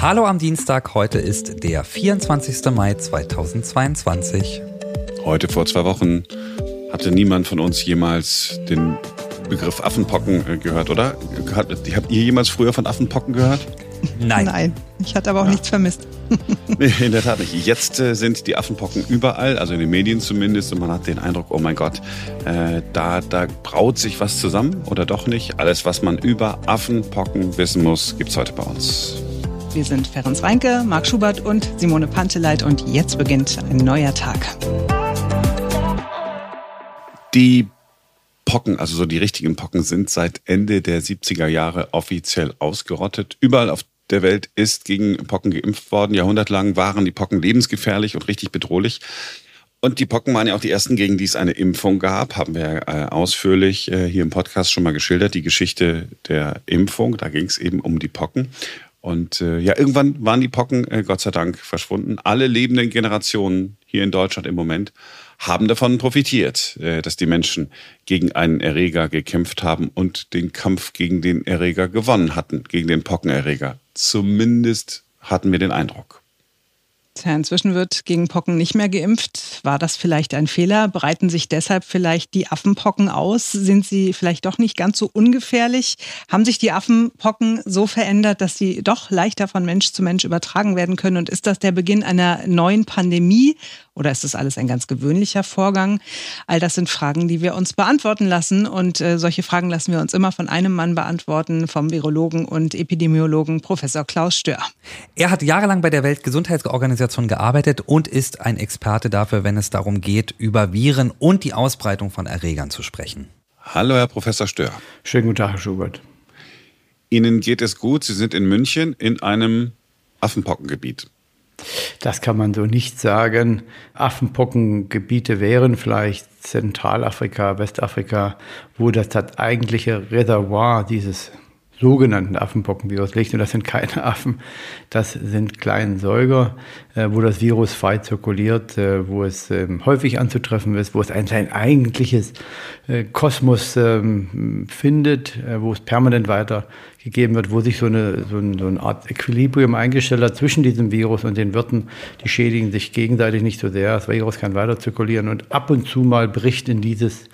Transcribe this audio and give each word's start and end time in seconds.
Hallo 0.00 0.26
am 0.26 0.38
Dienstag, 0.38 0.94
heute 0.94 1.18
ist 1.18 1.64
der 1.64 1.82
24. 1.82 2.72
Mai 2.72 2.94
2022. 2.94 4.62
Heute 5.24 5.48
vor 5.48 5.66
zwei 5.66 5.84
Wochen 5.84 6.22
hatte 6.92 7.10
niemand 7.10 7.48
von 7.48 7.58
uns 7.58 7.84
jemals 7.84 8.60
den 8.70 8.96
Begriff 9.50 9.80
Affenpocken 9.80 10.46
äh, 10.48 10.56
gehört, 10.56 10.90
oder? 10.90 11.16
Habt 11.52 12.12
ihr 12.12 12.22
jemals 12.22 12.48
früher 12.48 12.72
von 12.72 12.86
Affenpocken 12.86 13.34
gehört? 13.34 13.66
Nein. 14.20 14.44
Nein, 14.44 14.72
ich 15.00 15.16
hatte 15.16 15.30
aber 15.30 15.40
auch 15.40 15.46
ja. 15.46 15.50
nichts 15.50 15.68
vermisst. 15.68 16.06
nee, 16.78 16.92
in 17.00 17.10
der 17.10 17.22
Tat 17.22 17.40
nicht. 17.40 17.66
Jetzt 17.66 17.98
äh, 17.98 18.14
sind 18.14 18.46
die 18.46 18.56
Affenpocken 18.56 19.04
überall, 19.08 19.58
also 19.58 19.74
in 19.74 19.80
den 19.80 19.90
Medien 19.90 20.20
zumindest, 20.20 20.72
und 20.72 20.78
man 20.78 20.92
hat 20.92 21.08
den 21.08 21.18
Eindruck, 21.18 21.46
oh 21.48 21.58
mein 21.58 21.74
Gott, 21.74 22.00
äh, 22.44 22.82
da, 22.92 23.20
da 23.20 23.48
braut 23.64 23.98
sich 23.98 24.20
was 24.20 24.38
zusammen 24.38 24.80
oder 24.86 25.06
doch 25.06 25.26
nicht. 25.26 25.58
Alles, 25.58 25.84
was 25.84 26.02
man 26.02 26.18
über 26.18 26.60
Affenpocken 26.66 27.58
wissen 27.58 27.82
muss, 27.82 28.14
gibt's 28.16 28.36
heute 28.36 28.52
bei 28.52 28.62
uns. 28.62 29.24
Wir 29.74 29.84
sind 29.84 30.06
Ferenc 30.06 30.42
Reinke, 30.42 30.82
Marc 30.86 31.06
Schubert 31.06 31.44
und 31.44 31.68
Simone 31.76 32.06
Panteleit 32.06 32.62
und 32.62 32.88
jetzt 32.88 33.18
beginnt 33.18 33.58
ein 33.70 33.76
neuer 33.76 34.14
Tag. 34.14 34.38
Die 37.34 37.68
Pocken, 38.46 38.78
also 38.78 38.96
so 38.96 39.04
die 39.04 39.18
richtigen 39.18 39.56
Pocken, 39.56 39.82
sind 39.82 40.08
seit 40.08 40.40
Ende 40.46 40.80
der 40.80 41.02
70er 41.02 41.46
Jahre 41.46 41.88
offiziell 41.92 42.54
ausgerottet. 42.58 43.36
Überall 43.40 43.68
auf 43.68 43.84
der 44.08 44.22
Welt 44.22 44.48
ist 44.54 44.86
gegen 44.86 45.18
Pocken 45.26 45.50
geimpft 45.50 45.92
worden. 45.92 46.14
Jahrhundertelang 46.14 46.76
waren 46.76 47.04
die 47.04 47.10
Pocken 47.10 47.42
lebensgefährlich 47.42 48.14
und 48.14 48.26
richtig 48.26 48.50
bedrohlich. 48.50 49.00
Und 49.80 50.00
die 50.00 50.06
Pocken 50.06 50.34
waren 50.34 50.48
ja 50.48 50.56
auch 50.56 50.60
die 50.60 50.70
ersten, 50.70 50.96
gegen 50.96 51.18
die 51.18 51.24
es 51.24 51.36
eine 51.36 51.52
Impfung 51.52 52.00
gab, 52.00 52.36
haben 52.36 52.56
wir 52.56 52.88
äh, 52.88 53.04
ausführlich 53.04 53.92
äh, 53.92 54.08
hier 54.08 54.22
im 54.22 54.30
Podcast 54.30 54.72
schon 54.72 54.82
mal 54.82 54.92
geschildert, 54.92 55.34
die 55.34 55.42
Geschichte 55.42 56.08
der 56.26 56.62
Impfung. 56.66 57.16
Da 57.16 57.28
ging 57.28 57.44
es 57.44 57.58
eben 57.58 57.78
um 57.78 58.00
die 58.00 58.08
Pocken. 58.08 58.48
Und 59.08 59.40
äh, 59.40 59.58
ja, 59.58 59.74
irgendwann 59.78 60.22
waren 60.22 60.42
die 60.42 60.48
Pocken, 60.48 60.86
äh, 60.88 61.02
Gott 61.02 61.22
sei 61.22 61.30
Dank, 61.30 61.56
verschwunden. 61.56 62.18
Alle 62.24 62.46
lebenden 62.46 62.90
Generationen 62.90 63.78
hier 63.86 64.04
in 64.04 64.10
Deutschland 64.10 64.46
im 64.46 64.54
Moment 64.54 64.92
haben 65.38 65.66
davon 65.66 65.96
profitiert, 65.96 66.76
äh, 66.76 67.00
dass 67.00 67.16
die 67.16 67.24
Menschen 67.24 67.70
gegen 68.04 68.32
einen 68.32 68.60
Erreger 68.60 69.08
gekämpft 69.08 69.62
haben 69.62 69.90
und 69.94 70.34
den 70.34 70.52
Kampf 70.52 70.92
gegen 70.92 71.22
den 71.22 71.46
Erreger 71.46 71.88
gewonnen 71.88 72.36
hatten, 72.36 72.64
gegen 72.64 72.86
den 72.86 73.02
Pockenerreger. 73.02 73.78
Zumindest 73.94 75.04
hatten 75.20 75.52
wir 75.52 75.58
den 75.58 75.72
Eindruck. 75.72 76.20
Tja, 77.18 77.34
inzwischen 77.34 77.74
wird 77.74 78.04
gegen 78.04 78.28
Pocken 78.28 78.56
nicht 78.56 78.76
mehr 78.76 78.88
geimpft. 78.88 79.60
War 79.64 79.80
das 79.80 79.96
vielleicht 79.96 80.34
ein 80.34 80.46
Fehler? 80.46 80.86
Breiten 80.86 81.28
sich 81.28 81.48
deshalb 81.48 81.82
vielleicht 81.82 82.32
die 82.32 82.46
Affenpocken 82.46 83.08
aus? 83.08 83.50
Sind 83.50 83.84
sie 83.84 84.12
vielleicht 84.12 84.44
doch 84.44 84.58
nicht 84.58 84.76
ganz 84.76 84.98
so 84.98 85.10
ungefährlich? 85.12 85.96
Haben 86.30 86.44
sich 86.44 86.58
die 86.58 86.70
Affenpocken 86.70 87.60
so 87.64 87.88
verändert, 87.88 88.40
dass 88.40 88.56
sie 88.56 88.84
doch 88.84 89.10
leichter 89.10 89.48
von 89.48 89.64
Mensch 89.64 89.90
zu 89.90 90.04
Mensch 90.04 90.24
übertragen 90.24 90.76
werden 90.76 90.94
können? 90.94 91.16
Und 91.16 91.28
ist 91.28 91.48
das 91.48 91.58
der 91.58 91.72
Beginn 91.72 92.04
einer 92.04 92.46
neuen 92.46 92.84
Pandemie? 92.84 93.56
Oder 93.98 94.12
ist 94.12 94.22
das 94.22 94.36
alles 94.36 94.56
ein 94.58 94.68
ganz 94.68 94.86
gewöhnlicher 94.86 95.42
Vorgang? 95.42 96.00
All 96.46 96.60
das 96.60 96.74
sind 96.74 96.88
Fragen, 96.88 97.26
die 97.26 97.42
wir 97.42 97.56
uns 97.56 97.72
beantworten 97.72 98.26
lassen. 98.26 98.66
Und 98.66 99.00
äh, 99.00 99.18
solche 99.18 99.42
Fragen 99.42 99.68
lassen 99.68 99.92
wir 99.92 100.00
uns 100.00 100.14
immer 100.14 100.30
von 100.30 100.48
einem 100.48 100.72
Mann 100.72 100.94
beantworten, 100.94 101.66
vom 101.66 101.90
Virologen 101.90 102.44
und 102.44 102.74
Epidemiologen 102.74 103.60
Professor 103.60 104.04
Klaus 104.04 104.36
Stör. 104.36 104.62
Er 105.16 105.30
hat 105.30 105.42
jahrelang 105.42 105.80
bei 105.80 105.90
der 105.90 106.04
Weltgesundheitsorganisation 106.04 107.26
gearbeitet 107.26 107.80
und 107.80 108.06
ist 108.06 108.40
ein 108.40 108.56
Experte 108.56 109.10
dafür, 109.10 109.42
wenn 109.42 109.56
es 109.56 109.70
darum 109.70 110.00
geht, 110.00 110.32
über 110.38 110.72
Viren 110.72 111.10
und 111.18 111.42
die 111.42 111.52
Ausbreitung 111.52 112.12
von 112.12 112.26
Erregern 112.26 112.70
zu 112.70 112.84
sprechen. 112.84 113.28
Hallo, 113.60 113.96
Herr 113.96 114.06
Professor 114.06 114.46
Stör. 114.46 114.70
Schönen 115.02 115.26
guten 115.26 115.36
Tag, 115.36 115.50
Herr 115.50 115.58
Schubert. 115.58 116.00
Ihnen 117.10 117.40
geht 117.40 117.62
es 117.62 117.76
gut. 117.76 118.04
Sie 118.04 118.14
sind 118.14 118.32
in 118.32 118.46
München 118.46 118.94
in 118.98 119.20
einem 119.22 119.72
Affenpockengebiet. 120.20 121.10
Das 122.00 122.20
kann 122.20 122.36
man 122.36 122.54
so 122.54 122.66
nicht 122.66 123.00
sagen. 123.00 123.62
Affenpockengebiete 123.94 125.40
wären 125.40 125.76
vielleicht 125.76 126.42
Zentralafrika, 126.42 127.58
Westafrika, 127.58 128.36
wo 128.76 128.90
das, 128.90 129.08
das 129.08 129.38
eigentliche 129.38 130.10
Reservoir 130.10 130.84
dieses 130.84 131.32
sogenannten 131.80 132.36
Affenpockenvirus 132.36 133.14
liegt. 133.14 133.32
Und 133.32 133.38
das 133.38 133.50
sind 133.50 133.64
keine 133.64 134.02
Affen, 134.04 134.40
das 134.90 135.12
sind 135.12 135.60
kleine 135.60 135.98
Säuger, 135.98 136.56
äh, 136.94 137.08
wo 137.10 137.20
das 137.20 137.40
Virus 137.40 137.74
frei 137.74 137.98
zirkuliert, 137.98 138.78
äh, 138.78 139.06
wo 139.08 139.24
es 139.24 139.50
ähm, 139.50 139.84
häufig 139.86 140.18
anzutreffen 140.18 140.74
ist, 140.76 140.94
wo 140.94 141.00
es 141.00 141.10
ein, 141.10 141.28
ein 141.30 141.52
eigentliches 141.52 142.32
äh, 142.88 143.04
Kosmos 143.04 143.76
ähm, 143.76 144.66
findet, 144.68 145.38
wo 145.60 145.72
es 145.72 145.80
permanent 145.80 146.28
weitergegeben 146.28 147.34
wird, 147.34 147.50
wo 147.50 147.60
sich 147.60 147.78
so, 147.78 147.86
eine, 147.86 148.24
so 148.28 148.38
eine 148.38 148.80
Art 148.80 149.10
Equilibrium 149.10 149.74
eingestellt 149.74 150.22
hat 150.22 150.36
zwischen 150.36 150.62
diesem 150.62 150.90
Virus 150.90 151.24
und 151.24 151.36
den 151.36 151.54
Wirten. 151.54 151.88
Die 152.24 152.28
schädigen 152.28 152.72
sich 152.72 152.92
gegenseitig 152.92 153.42
nicht 153.42 153.60
so 153.60 153.68
sehr. 153.68 153.94
Das 153.94 154.08
Virus 154.08 154.38
kann 154.38 154.54
weiter 154.54 154.78
zirkulieren 154.78 155.28
und 155.28 155.52
ab 155.52 155.70
und 155.70 155.86
zu 155.86 156.00
mal 156.00 156.28
bricht 156.28 156.68
in 156.68 156.80
dieses 156.80 157.28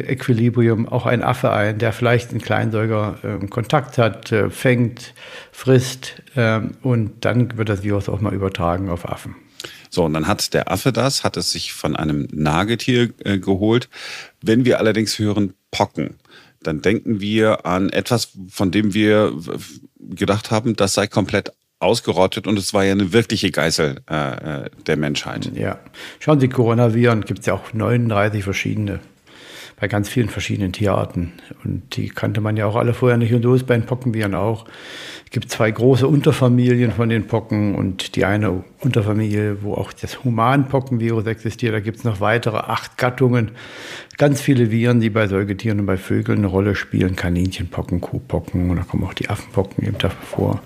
Equilibrium 0.00 0.88
auch 0.88 1.06
ein 1.06 1.22
Affe 1.22 1.52
ein, 1.52 1.78
der 1.78 1.92
vielleicht 1.92 2.30
einen 2.30 2.40
Kleinsäuger 2.40 3.18
äh, 3.22 3.46
Kontakt 3.46 3.98
hat, 3.98 4.32
äh, 4.32 4.50
fängt, 4.50 5.14
frisst 5.52 6.22
äh, 6.34 6.60
und 6.82 7.24
dann 7.24 7.56
wird 7.56 7.68
das 7.68 7.82
Virus 7.82 8.08
auch 8.08 8.20
mal 8.20 8.34
übertragen 8.34 8.88
auf 8.88 9.08
Affen. 9.08 9.36
So, 9.90 10.04
und 10.04 10.14
dann 10.14 10.26
hat 10.26 10.52
der 10.54 10.70
Affe 10.70 10.92
das, 10.92 11.24
hat 11.24 11.36
es 11.36 11.52
sich 11.52 11.72
von 11.72 11.96
einem 11.96 12.28
Nagetier 12.32 13.10
äh, 13.24 13.38
geholt. 13.38 13.88
Wenn 14.42 14.64
wir 14.64 14.78
allerdings 14.78 15.18
hören 15.18 15.54
Pocken, 15.70 16.16
dann 16.62 16.82
denken 16.82 17.20
wir 17.20 17.66
an 17.66 17.90
etwas, 17.90 18.30
von 18.48 18.70
dem 18.70 18.94
wir 18.94 19.32
gedacht 19.98 20.50
haben, 20.50 20.76
das 20.76 20.94
sei 20.94 21.06
komplett 21.06 21.52
ausgerottet 21.78 22.46
und 22.46 22.58
es 22.58 22.72
war 22.72 22.84
ja 22.84 22.92
eine 22.92 23.12
wirkliche 23.12 23.50
Geißel 23.50 24.00
äh, 24.10 24.64
äh 24.64 24.70
der 24.86 24.96
Menschheit. 24.96 25.50
Ja, 25.54 25.78
schauen 26.20 26.40
Sie, 26.40 26.48
Coronaviren 26.48 27.22
gibt 27.22 27.40
es 27.40 27.46
ja 27.46 27.54
auch 27.54 27.72
39 27.72 28.42
verschiedene 28.42 29.00
bei 29.78 29.88
ganz 29.88 30.08
vielen 30.08 30.28
verschiedenen 30.28 30.72
Tierarten. 30.72 31.32
Und 31.62 31.96
die 31.96 32.08
kannte 32.08 32.40
man 32.40 32.56
ja 32.56 32.66
auch 32.66 32.76
alle 32.76 32.94
vorher 32.94 33.18
nicht. 33.18 33.34
Und 33.34 33.42
so 33.42 33.54
ist 33.54 33.66
bei 33.66 33.76
den 33.76 33.84
Pockenviren 33.84 34.34
auch. 34.34 34.64
Es 35.26 35.30
gibt 35.30 35.50
zwei 35.50 35.70
große 35.70 36.06
Unterfamilien 36.06 36.92
von 36.92 37.10
den 37.10 37.26
Pocken 37.26 37.74
und 37.74 38.16
die 38.16 38.24
eine 38.24 38.64
Unterfamilie, 38.80 39.62
wo 39.62 39.74
auch 39.74 39.92
das 39.92 40.24
Humanpockenvirus 40.24 41.26
existiert. 41.26 41.74
Da 41.74 41.80
gibt 41.80 41.98
es 41.98 42.04
noch 42.04 42.20
weitere 42.20 42.56
acht 42.56 42.96
Gattungen. 42.96 43.50
Ganz 44.16 44.40
viele 44.40 44.70
Viren, 44.70 45.00
die 45.00 45.10
bei 45.10 45.26
Säugetieren 45.26 45.80
und 45.80 45.86
bei 45.86 45.98
Vögeln 45.98 46.38
eine 46.38 46.46
Rolle 46.46 46.74
spielen. 46.74 47.14
Kaninchenpocken, 47.16 48.00
Kuhpocken 48.00 48.70
und 48.70 48.76
da 48.76 48.84
kommen 48.84 49.04
auch 49.04 49.14
die 49.14 49.28
Affenpocken 49.28 49.84
eben 49.84 49.98
dafür 49.98 50.22
vor. 50.22 50.62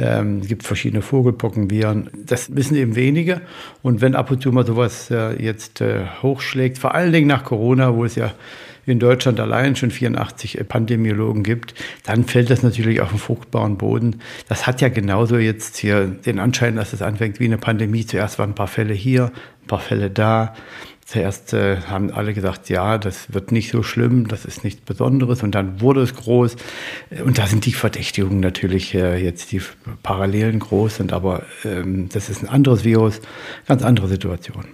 Ähm, 0.00 0.38
es 0.40 0.48
gibt 0.48 0.62
verschiedene 0.64 1.02
Vogelpockenviren. 1.02 2.10
Das 2.26 2.54
wissen 2.56 2.76
eben 2.76 2.96
wenige. 2.96 3.42
Und 3.82 4.00
wenn 4.00 4.14
ab 4.14 4.30
und 4.30 4.42
zu 4.42 4.50
mal 4.50 4.66
sowas 4.66 5.10
äh, 5.10 5.40
jetzt 5.42 5.80
äh, 5.80 6.06
hochschlägt, 6.22 6.78
vor 6.78 6.94
allen 6.94 7.12
Dingen 7.12 7.26
nach 7.28 7.44
Corona, 7.44 7.94
wo 7.94 8.04
es 8.04 8.14
ja 8.14 8.32
in 8.86 8.98
Deutschland 8.98 9.38
allein 9.40 9.76
schon 9.76 9.90
84 9.90 10.58
äh, 10.58 10.64
Pandemiologen 10.64 11.42
gibt, 11.42 11.74
dann 12.04 12.24
fällt 12.24 12.50
das 12.50 12.62
natürlich 12.62 13.00
auf 13.00 13.10
den 13.10 13.18
fruchtbaren 13.18 13.76
Boden. 13.76 14.20
Das 14.48 14.66
hat 14.66 14.80
ja 14.80 14.88
genauso 14.88 15.38
jetzt 15.38 15.76
hier 15.76 16.06
den 16.06 16.38
Anschein, 16.38 16.76
dass 16.76 16.92
es 16.92 17.02
anfängt 17.02 17.40
wie 17.40 17.44
eine 17.44 17.58
Pandemie. 17.58 18.06
Zuerst 18.06 18.38
waren 18.38 18.50
ein 18.50 18.54
paar 18.54 18.68
Fälle 18.68 18.94
hier, 18.94 19.32
ein 19.62 19.66
paar 19.66 19.80
Fälle 19.80 20.10
da. 20.10 20.54
Zuerst 21.10 21.54
äh, 21.54 21.78
haben 21.88 22.12
alle 22.12 22.34
gesagt, 22.34 22.68
ja, 22.68 22.96
das 22.96 23.32
wird 23.32 23.50
nicht 23.50 23.72
so 23.72 23.82
schlimm, 23.82 24.28
das 24.28 24.44
ist 24.44 24.62
nichts 24.62 24.80
Besonderes. 24.82 25.42
Und 25.42 25.56
dann 25.56 25.80
wurde 25.80 26.02
es 26.02 26.14
groß. 26.14 26.54
Und 27.24 27.36
da 27.36 27.48
sind 27.48 27.66
die 27.66 27.72
Verdächtigungen 27.72 28.38
natürlich 28.38 28.94
äh, 28.94 29.16
jetzt 29.20 29.50
die 29.50 29.60
Parallelen 30.04 30.60
groß 30.60 30.98
sind, 30.98 31.12
aber 31.12 31.42
ähm, 31.64 32.08
das 32.12 32.30
ist 32.30 32.44
ein 32.44 32.48
anderes 32.48 32.84
Virus, 32.84 33.20
ganz 33.66 33.82
andere 33.82 34.06
Situation. 34.06 34.66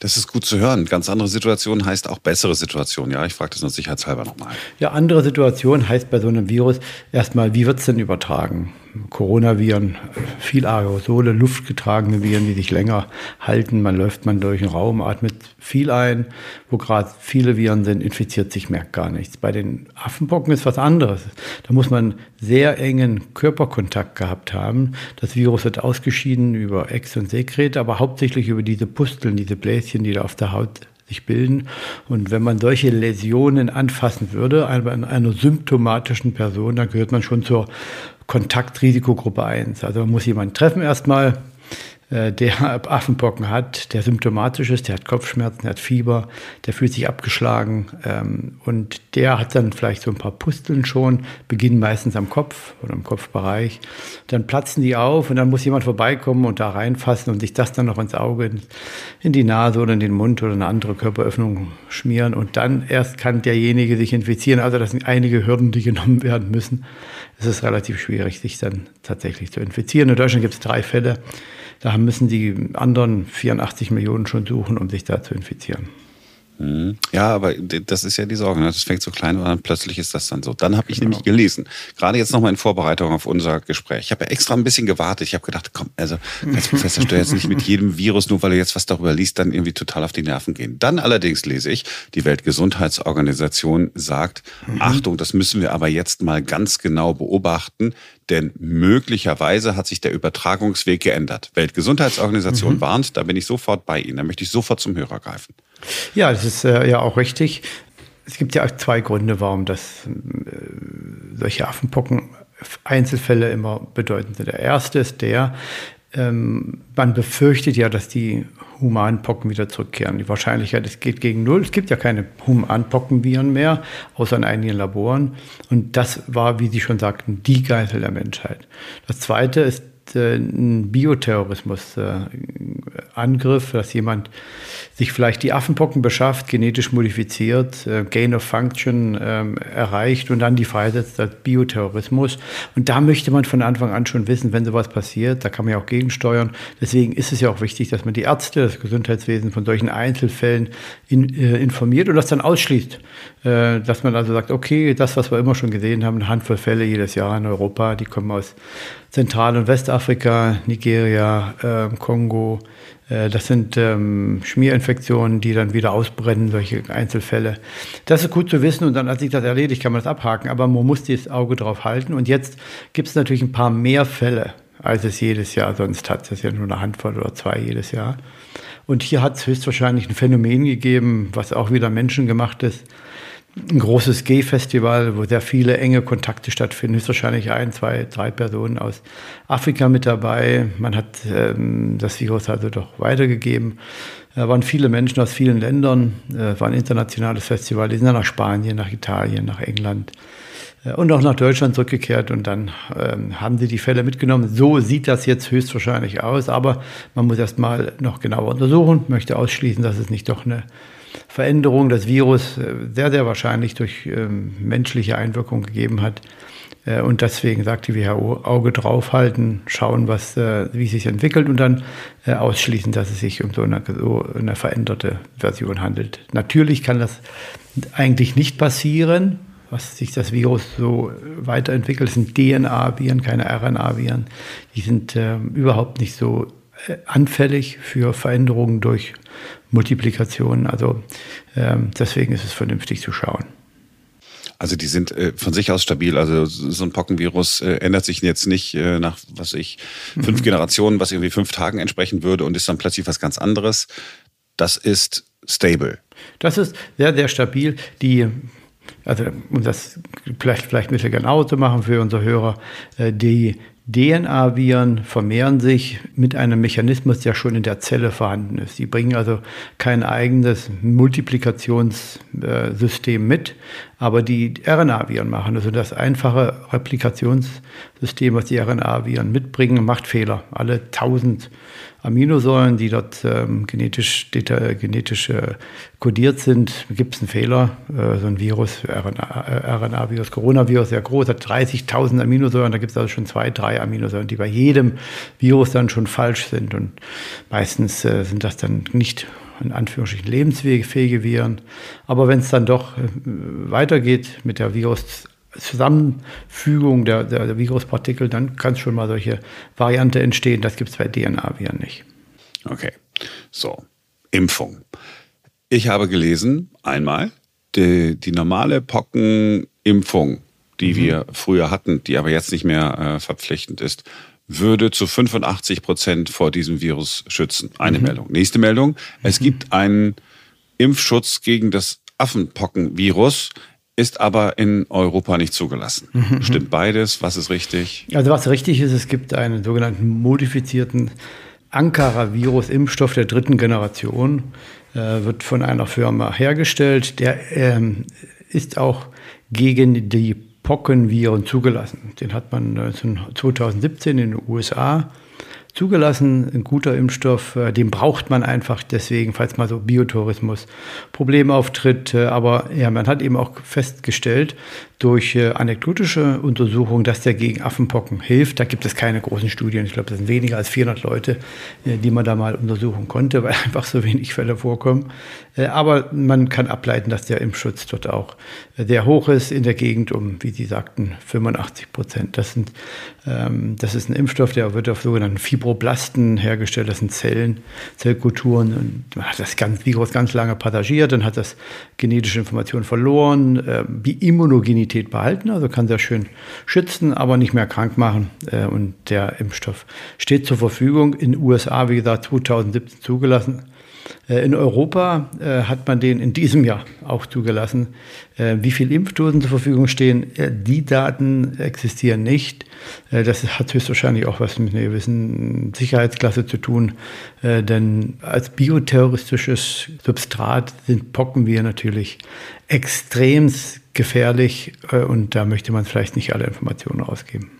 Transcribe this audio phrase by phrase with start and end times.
[0.00, 0.84] Das ist gut zu hören.
[0.84, 3.10] Ganz andere Situation heißt auch bessere Situation.
[3.10, 4.52] Ja, ich frage das nur sicherheitshalber nochmal.
[4.80, 6.78] Ja, andere Situation heißt bei so einem Virus
[7.10, 8.74] erstmal, wie wird es denn übertragen?
[9.08, 9.96] Coronaviren,
[10.40, 13.06] viel Aerosole, luftgetragene Viren, die sich länger
[13.38, 13.82] halten.
[13.82, 16.26] Man läuft man durch den Raum, atmet viel ein.
[16.70, 19.36] Wo gerade viele Viren sind, infiziert sich, merkt gar nichts.
[19.36, 21.22] Bei den Affenpocken ist was anderes.
[21.66, 24.92] Da muss man sehr engen Körperkontakt gehabt haben.
[25.16, 30.02] Das Virus wird ausgeschieden über Ex- und Sekret, aber hauptsächlich über diese Pusteln, diese Bläschen,
[30.02, 31.68] die da auf der Haut sich bilden.
[32.08, 37.42] Und wenn man solche Läsionen anfassen würde, an einer symptomatischen Person, dann gehört man schon
[37.42, 37.66] zur
[38.30, 39.82] Kontaktrisikogruppe 1.
[39.82, 41.38] Also man muss jemanden treffen erstmal,
[42.10, 42.60] der
[42.90, 46.28] Affenpocken hat, der symptomatisch ist, der hat Kopfschmerzen, der hat Fieber,
[46.66, 51.20] der fühlt sich abgeschlagen ähm, und der hat dann vielleicht so ein paar Pusteln schon,
[51.46, 53.80] beginnen meistens am Kopf oder im Kopfbereich.
[54.26, 57.72] Dann platzen die auf und dann muss jemand vorbeikommen und da reinfassen und sich das
[57.72, 58.50] dann noch ins Auge,
[59.20, 63.18] in die Nase oder in den Mund oder eine andere Körperöffnung schmieren und dann erst
[63.18, 64.60] kann derjenige sich infizieren.
[64.60, 66.84] Also das sind einige Hürden, die genommen werden müssen.
[67.38, 70.08] Es ist relativ schwierig, sich dann tatsächlich zu infizieren.
[70.08, 71.18] In Deutschland gibt es drei Fälle.
[71.80, 75.88] Da müssen die anderen 84 Millionen schon suchen, um sich da zu infizieren.
[76.60, 76.98] Mhm.
[77.10, 78.60] Ja, aber das ist ja die Sorge.
[78.60, 78.66] Ne?
[78.66, 80.52] Das fängt so klein an, und plötzlich ist das dann so.
[80.52, 81.08] Dann habe ich genau.
[81.08, 81.66] nämlich gelesen,
[81.96, 84.04] gerade jetzt nochmal in Vorbereitung auf unser Gespräch.
[84.04, 85.26] Ich habe ja extra ein bisschen gewartet.
[85.26, 86.18] Ich habe gedacht, komm, also
[86.54, 89.38] als Professor Stör jetzt nicht mit jedem Virus, nur weil er jetzt was darüber liest,
[89.38, 90.78] dann irgendwie total auf die Nerven gehen.
[90.78, 91.84] Dann allerdings lese ich,
[92.14, 94.82] die Weltgesundheitsorganisation sagt, mhm.
[94.82, 97.94] Achtung, das müssen wir aber jetzt mal ganz genau beobachten,
[98.28, 101.50] denn möglicherweise hat sich der Übertragungsweg geändert.
[101.54, 102.80] Weltgesundheitsorganisation mhm.
[102.82, 104.18] warnt, da bin ich sofort bei Ihnen.
[104.18, 105.54] Da möchte ich sofort zum Hörer greifen.
[106.14, 107.62] Ja, das ist äh, ja auch richtig.
[108.26, 110.50] Es gibt ja zwei Gründe, warum das äh,
[111.34, 112.30] solche Affenpocken
[112.84, 114.46] Einzelfälle immer bedeutend sind.
[114.46, 115.54] Der erste ist der,
[116.12, 118.44] ähm, man befürchtet ja, dass die
[118.80, 120.18] humanen Pocken wieder zurückkehren.
[120.18, 121.62] Die Wahrscheinlichkeit es geht gegen null.
[121.62, 123.82] Es gibt ja keine humanen Pockenviren mehr,
[124.14, 125.36] außer in einigen Laboren.
[125.70, 128.66] Und das war, wie Sie schon sagten, die Geißel der Menschheit.
[129.06, 129.84] Das zweite ist
[130.16, 134.30] äh, ein Bioterrorismus-Angriff, dass jemand
[134.94, 140.56] sich vielleicht die Affenpocken beschafft, genetisch modifiziert, äh, Gain of Function ähm, erreicht und dann
[140.56, 142.38] die freisetzt als Bioterrorismus.
[142.76, 145.72] Und da möchte man von Anfang an schon wissen, wenn sowas passiert, da kann man
[145.72, 146.50] ja auch gegensteuern.
[146.80, 150.70] Deswegen ist es ja auch wichtig, dass man die Ärzte, das Gesundheitswesen von solchen Einzelfällen
[151.08, 152.98] in, äh, informiert und das dann ausschließt.
[153.42, 156.58] Äh, dass man also sagt, okay, das, was wir immer schon gesehen haben, eine Handvoll
[156.58, 158.54] Fälle jedes Jahr in Europa, die kommen aus
[159.10, 162.58] Zentral- und Westafrika, Nigeria, äh, Kongo.
[163.08, 167.54] Das sind ähm, Schmierinfektionen, die dann wieder ausbrennen, solche Einzelfälle.
[168.04, 170.48] Das ist gut zu wissen und dann hat sich das erledigt, kann man das abhaken,
[170.48, 172.14] aber man muss das Auge drauf halten.
[172.14, 172.56] Und jetzt
[172.92, 176.20] gibt es natürlich ein paar mehr Fälle, als es jedes Jahr sonst hat.
[176.20, 178.16] Das ist ja nur eine Handvoll oder zwei jedes Jahr.
[178.86, 182.84] Und hier hat es höchstwahrscheinlich ein Phänomen gegeben, was auch wieder menschengemacht ist
[183.56, 186.96] ein großes Gay-Festival, wo sehr viele enge Kontakte stattfinden.
[186.96, 189.02] Ist wahrscheinlich ein, zwei, drei Personen aus
[189.48, 190.66] Afrika mit dabei.
[190.78, 193.78] Man hat ähm, das Virus also doch weitergegeben.
[194.36, 196.14] Da waren viele Menschen aus vielen Ländern.
[196.28, 197.88] Es war ein internationales Festival.
[197.88, 200.12] Die sind dann nach Spanien, nach Italien, nach England
[200.84, 204.48] äh, und auch nach Deutschland zurückgekehrt und dann ähm, haben sie die Fälle mitgenommen.
[204.48, 206.82] So sieht das jetzt höchstwahrscheinlich aus, aber
[207.16, 210.62] man muss erst mal noch genauer untersuchen, möchte ausschließen, dass es nicht doch eine
[211.28, 216.20] Veränderung des Virus äh, sehr, sehr wahrscheinlich durch ähm, menschliche Einwirkung gegeben hat.
[216.86, 221.48] Äh, und deswegen sagt die WHO, Auge draufhalten, schauen, was, äh, wie es sich entwickelt
[221.48, 221.82] und dann
[222.26, 226.20] ausschließen, dass es sich um so eine, so eine veränderte Version handelt.
[226.32, 227.20] Natürlich kann das
[227.92, 229.38] eigentlich nicht passieren,
[229.70, 232.08] was sich das Virus so weiterentwickelt.
[232.08, 234.26] Es sind DNA-Viren, keine RNA-Viren.
[234.74, 236.48] Die sind äh, überhaupt nicht so
[237.06, 239.14] anfällig für Veränderungen durch
[239.70, 240.66] Multiplikation.
[240.66, 241.02] Also
[241.56, 243.44] ähm, deswegen ist es vernünftig zu schauen.
[244.58, 246.18] Also die sind äh, von sich aus stabil.
[246.18, 249.78] Also so ein Pockenvirus äh, ändert sich jetzt nicht äh, nach, was ich,
[250.14, 250.42] fünf mhm.
[250.42, 253.86] Generationen, was irgendwie fünf Tagen entsprechen würde und ist dann plötzlich was ganz anderes.
[254.56, 255.98] Das ist stable.
[256.38, 257.76] Das ist sehr, sehr stabil.
[258.02, 258.28] Die
[259.04, 260.00] also um das
[260.38, 262.58] vielleicht, vielleicht ein bisschen genau zu machen für unsere Hörer,
[262.98, 263.56] äh, die
[263.86, 268.76] DNA-Viren vermehren sich mit einem Mechanismus, der schon in der Zelle vorhanden ist.
[268.76, 269.40] Sie bringen also
[269.78, 273.56] kein eigenes Multiplikationssystem mit,
[273.98, 275.56] aber die RNA-Viren machen.
[275.56, 280.44] Also das einfache Replikationssystem, was die RNA-Viren mitbringen, macht Fehler.
[280.52, 281.50] Alle 1000
[282.02, 285.54] Aminosäuren, die dort ähm, genetisch, genetisch äh,
[285.98, 287.76] kodiert sind, gibt es einen Fehler.
[287.88, 292.72] Äh, so ein Virus, RNA-Virus, äh, Coronavirus, sehr groß, hat 30.000 Aminosäuren.
[292.72, 294.92] Da gibt es also schon zwei, drei Aminosäuren, die bei jedem
[295.38, 296.74] Virus dann schon falsch sind.
[296.74, 296.92] Und
[297.50, 299.26] meistens äh, sind das dann nicht
[299.62, 301.60] in Anführungsstrichen lebensfähige Viren.
[302.06, 305.24] Aber wenn es dann doch äh, weitergeht mit der Virus
[305.58, 309.40] Zusammenfügung der, der, Viruspartikel, dann kann schon mal solche
[309.76, 310.60] Variante entstehen.
[310.60, 312.04] Das gibt es bei DNA-Viren nicht.
[312.64, 312.92] Okay,
[313.50, 313.84] so,
[314.30, 314.82] Impfung.
[315.68, 317.32] Ich habe gelesen, einmal,
[317.74, 320.42] die, die normale Pockenimpfung,
[320.78, 320.96] die mhm.
[320.96, 324.04] wir früher hatten, die aber jetzt nicht mehr äh, verpflichtend ist,
[324.46, 327.70] würde zu 85 Prozent vor diesem Virus schützen.
[327.78, 328.04] Eine mhm.
[328.04, 328.32] Meldung.
[328.32, 328.96] Nächste Meldung.
[329.22, 329.44] Es mhm.
[329.44, 330.16] gibt einen
[330.78, 333.50] Impfschutz gegen das Affenpockenvirus
[334.00, 336.08] ist aber in Europa nicht zugelassen.
[336.12, 336.42] Mhm.
[336.42, 337.22] Stimmt beides?
[337.22, 338.06] Was ist richtig?
[338.14, 341.10] Also was richtig ist, es gibt einen sogenannten modifizierten
[341.70, 344.44] Ankara-Virus-Impfstoff der dritten Generation,
[344.94, 347.20] äh, wird von einer Firma hergestellt.
[347.20, 348.06] Der ähm,
[348.48, 349.06] ist auch
[349.52, 352.12] gegen die Pockenviren zugelassen.
[352.20, 352.94] Den hat man
[353.34, 355.10] 2017 in den USA
[355.80, 360.66] zugelassen, ein guter Impfstoff, äh, den braucht man einfach deswegen, falls mal so Biotourismus
[361.10, 362.12] Problem auftritt.
[362.12, 364.56] Äh, aber ja, man hat eben auch festgestellt
[365.00, 368.60] durch äh, anekdotische Untersuchungen, dass der gegen Affenpocken hilft.
[368.60, 369.86] Da gibt es keine großen Studien.
[369.86, 371.38] Ich glaube, das sind weniger als 400 Leute,
[371.86, 375.06] die man da mal untersuchen konnte, weil einfach so wenig Fälle vorkommen.
[375.56, 378.36] Aber man kann ableiten, dass der Impfschutz dort auch
[378.76, 382.38] sehr hoch ist in der Gegend um, wie Sie sagten, 85 Prozent.
[382.38, 382.70] Das, sind,
[383.26, 386.88] ähm, das ist ein Impfstoff, der wird auf sogenannten Fibroblasten hergestellt.
[386.88, 387.62] Das sind Zellen,
[387.96, 388.74] Zellkulturen.
[388.74, 391.56] Und man hat das ganz, Virus ganz lange passagiert, dann hat das
[391.96, 396.26] genetische Informationen verloren, äh, die Immunogenität behalten, also kann sehr schön
[396.66, 398.30] schützen, aber nicht mehr krank machen.
[398.46, 399.86] Äh, und der Impfstoff
[400.18, 401.14] steht zur Verfügung.
[401.14, 403.69] In den USA, wie gesagt, 2017 zugelassen.
[404.28, 407.88] Äh, in Europa äh, hat man den in diesem Jahr auch zugelassen.
[408.36, 412.64] Äh, wie viele Impfdosen zur Verfügung stehen, die Daten existieren nicht.
[413.10, 416.92] Das hat höchstwahrscheinlich auch was mit einer gewissen Sicherheitsklasse zu tun,
[417.42, 422.18] denn als bioterroristisches Substrat sind Pockenviren natürlich
[422.68, 423.52] extrem
[423.92, 424.72] gefährlich
[425.08, 427.50] und da möchte man vielleicht nicht alle Informationen rausgeben.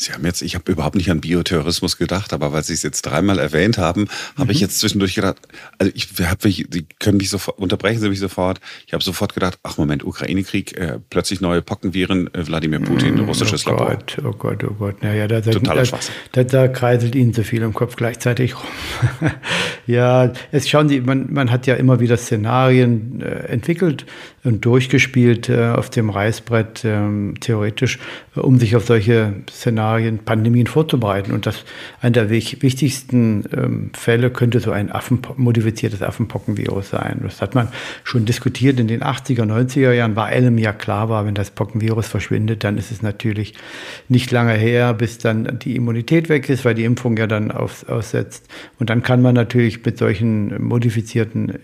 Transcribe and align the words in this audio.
Sie 0.00 0.14
haben 0.14 0.24
jetzt, 0.24 0.40
ich 0.40 0.54
habe 0.54 0.72
überhaupt 0.72 0.96
nicht 0.96 1.10
an 1.10 1.20
Bioterrorismus 1.20 1.98
gedacht, 1.98 2.32
aber 2.32 2.54
weil 2.54 2.64
Sie 2.64 2.72
es 2.72 2.82
jetzt 2.82 3.02
dreimal 3.02 3.38
erwähnt 3.38 3.76
haben, 3.76 4.08
habe 4.34 4.46
mhm. 4.46 4.50
ich 4.52 4.60
jetzt 4.60 4.80
zwischendurch 4.80 5.14
gedacht, 5.14 5.36
also 5.76 5.92
ich 5.94 6.08
habe, 6.22 6.50
Sie 6.50 6.86
können 6.98 7.18
mich 7.18 7.28
sofort, 7.28 7.58
unterbrechen 7.58 8.00
Sie 8.00 8.08
mich 8.08 8.18
sofort. 8.18 8.60
Ich 8.86 8.94
habe 8.94 9.04
sofort 9.04 9.34
gedacht, 9.34 9.58
ach 9.62 9.76
Moment, 9.76 10.02
Ukraine-Krieg, 10.02 10.74
äh, 10.78 10.98
plötzlich 11.10 11.42
neue 11.42 11.60
Pockenviren, 11.60 12.32
äh, 12.32 12.46
Wladimir 12.46 12.80
Putin, 12.80 13.16
mhm. 13.16 13.24
russisches 13.26 13.66
oh 13.66 13.72
Labor. 13.72 13.88
Gott, 13.88 14.16
oh 14.24 14.32
Gott, 14.32 14.64
oh 14.64 14.72
Gott. 14.78 15.02
Naja, 15.02 15.28
da, 15.28 15.42
da, 15.42 15.50
Totaler 15.50 15.82
da, 15.82 15.98
da, 16.32 16.44
da 16.44 16.68
kreiselt 16.68 17.14
Ihnen 17.14 17.34
zu 17.34 17.44
viel 17.44 17.60
im 17.60 17.74
Kopf 17.74 17.96
gleichzeitig 17.96 18.54
rum. 18.56 18.70
ja, 19.86 20.32
es 20.50 20.66
schauen 20.66 20.88
Sie, 20.88 21.02
man, 21.02 21.30
man 21.30 21.50
hat 21.50 21.66
ja 21.66 21.74
immer 21.74 22.00
wieder 22.00 22.16
Szenarien 22.16 23.20
äh, 23.20 23.48
entwickelt 23.48 24.06
und 24.44 24.64
durchgespielt 24.64 25.50
äh, 25.50 25.72
auf 25.76 25.90
dem 25.90 26.08
Reißbrett, 26.08 26.86
ähm, 26.86 27.34
theoretisch, 27.38 27.98
um 28.34 28.58
sich 28.58 28.76
auf 28.76 28.86
solche 28.86 29.34
Szenarien 29.50 29.89
Szenarien, 29.90 30.18
Pandemien 30.18 30.66
vorzubereiten. 30.66 31.32
Und 31.32 31.46
das 31.46 31.64
einer 32.00 32.12
der 32.12 32.30
wichtigsten 32.30 33.44
ähm, 33.52 33.90
Fälle 33.92 34.30
könnte 34.30 34.60
so 34.60 34.70
ein 34.70 34.92
Affen, 34.92 35.20
modifiziertes 35.36 36.02
Affenpockenvirus 36.02 36.90
sein. 36.90 37.20
Das 37.22 37.42
hat 37.42 37.54
man 37.54 37.68
schon 38.04 38.24
diskutiert 38.24 38.78
in 38.78 38.86
den 38.86 39.02
80er, 39.02 39.42
90er 39.42 39.92
Jahren, 39.92 40.16
war 40.16 40.26
allem 40.26 40.58
ja 40.58 40.72
klar 40.72 41.08
war, 41.08 41.26
wenn 41.26 41.34
das 41.34 41.50
Pockenvirus 41.50 42.06
verschwindet, 42.06 42.62
dann 42.64 42.78
ist 42.78 42.90
es 42.90 43.02
natürlich 43.02 43.54
nicht 44.08 44.30
lange 44.30 44.54
her, 44.54 44.94
bis 44.94 45.18
dann 45.18 45.58
die 45.58 45.76
Immunität 45.76 46.28
weg 46.28 46.48
ist, 46.48 46.64
weil 46.64 46.74
die 46.74 46.84
Impfung 46.84 47.16
ja 47.16 47.26
dann 47.26 47.50
auf, 47.50 47.88
aussetzt. 47.88 48.48
Und 48.78 48.90
dann 48.90 49.02
kann 49.02 49.22
man 49.22 49.34
natürlich 49.34 49.84
mit 49.84 49.98
solchen 49.98 50.62
modifizierten 50.62 51.58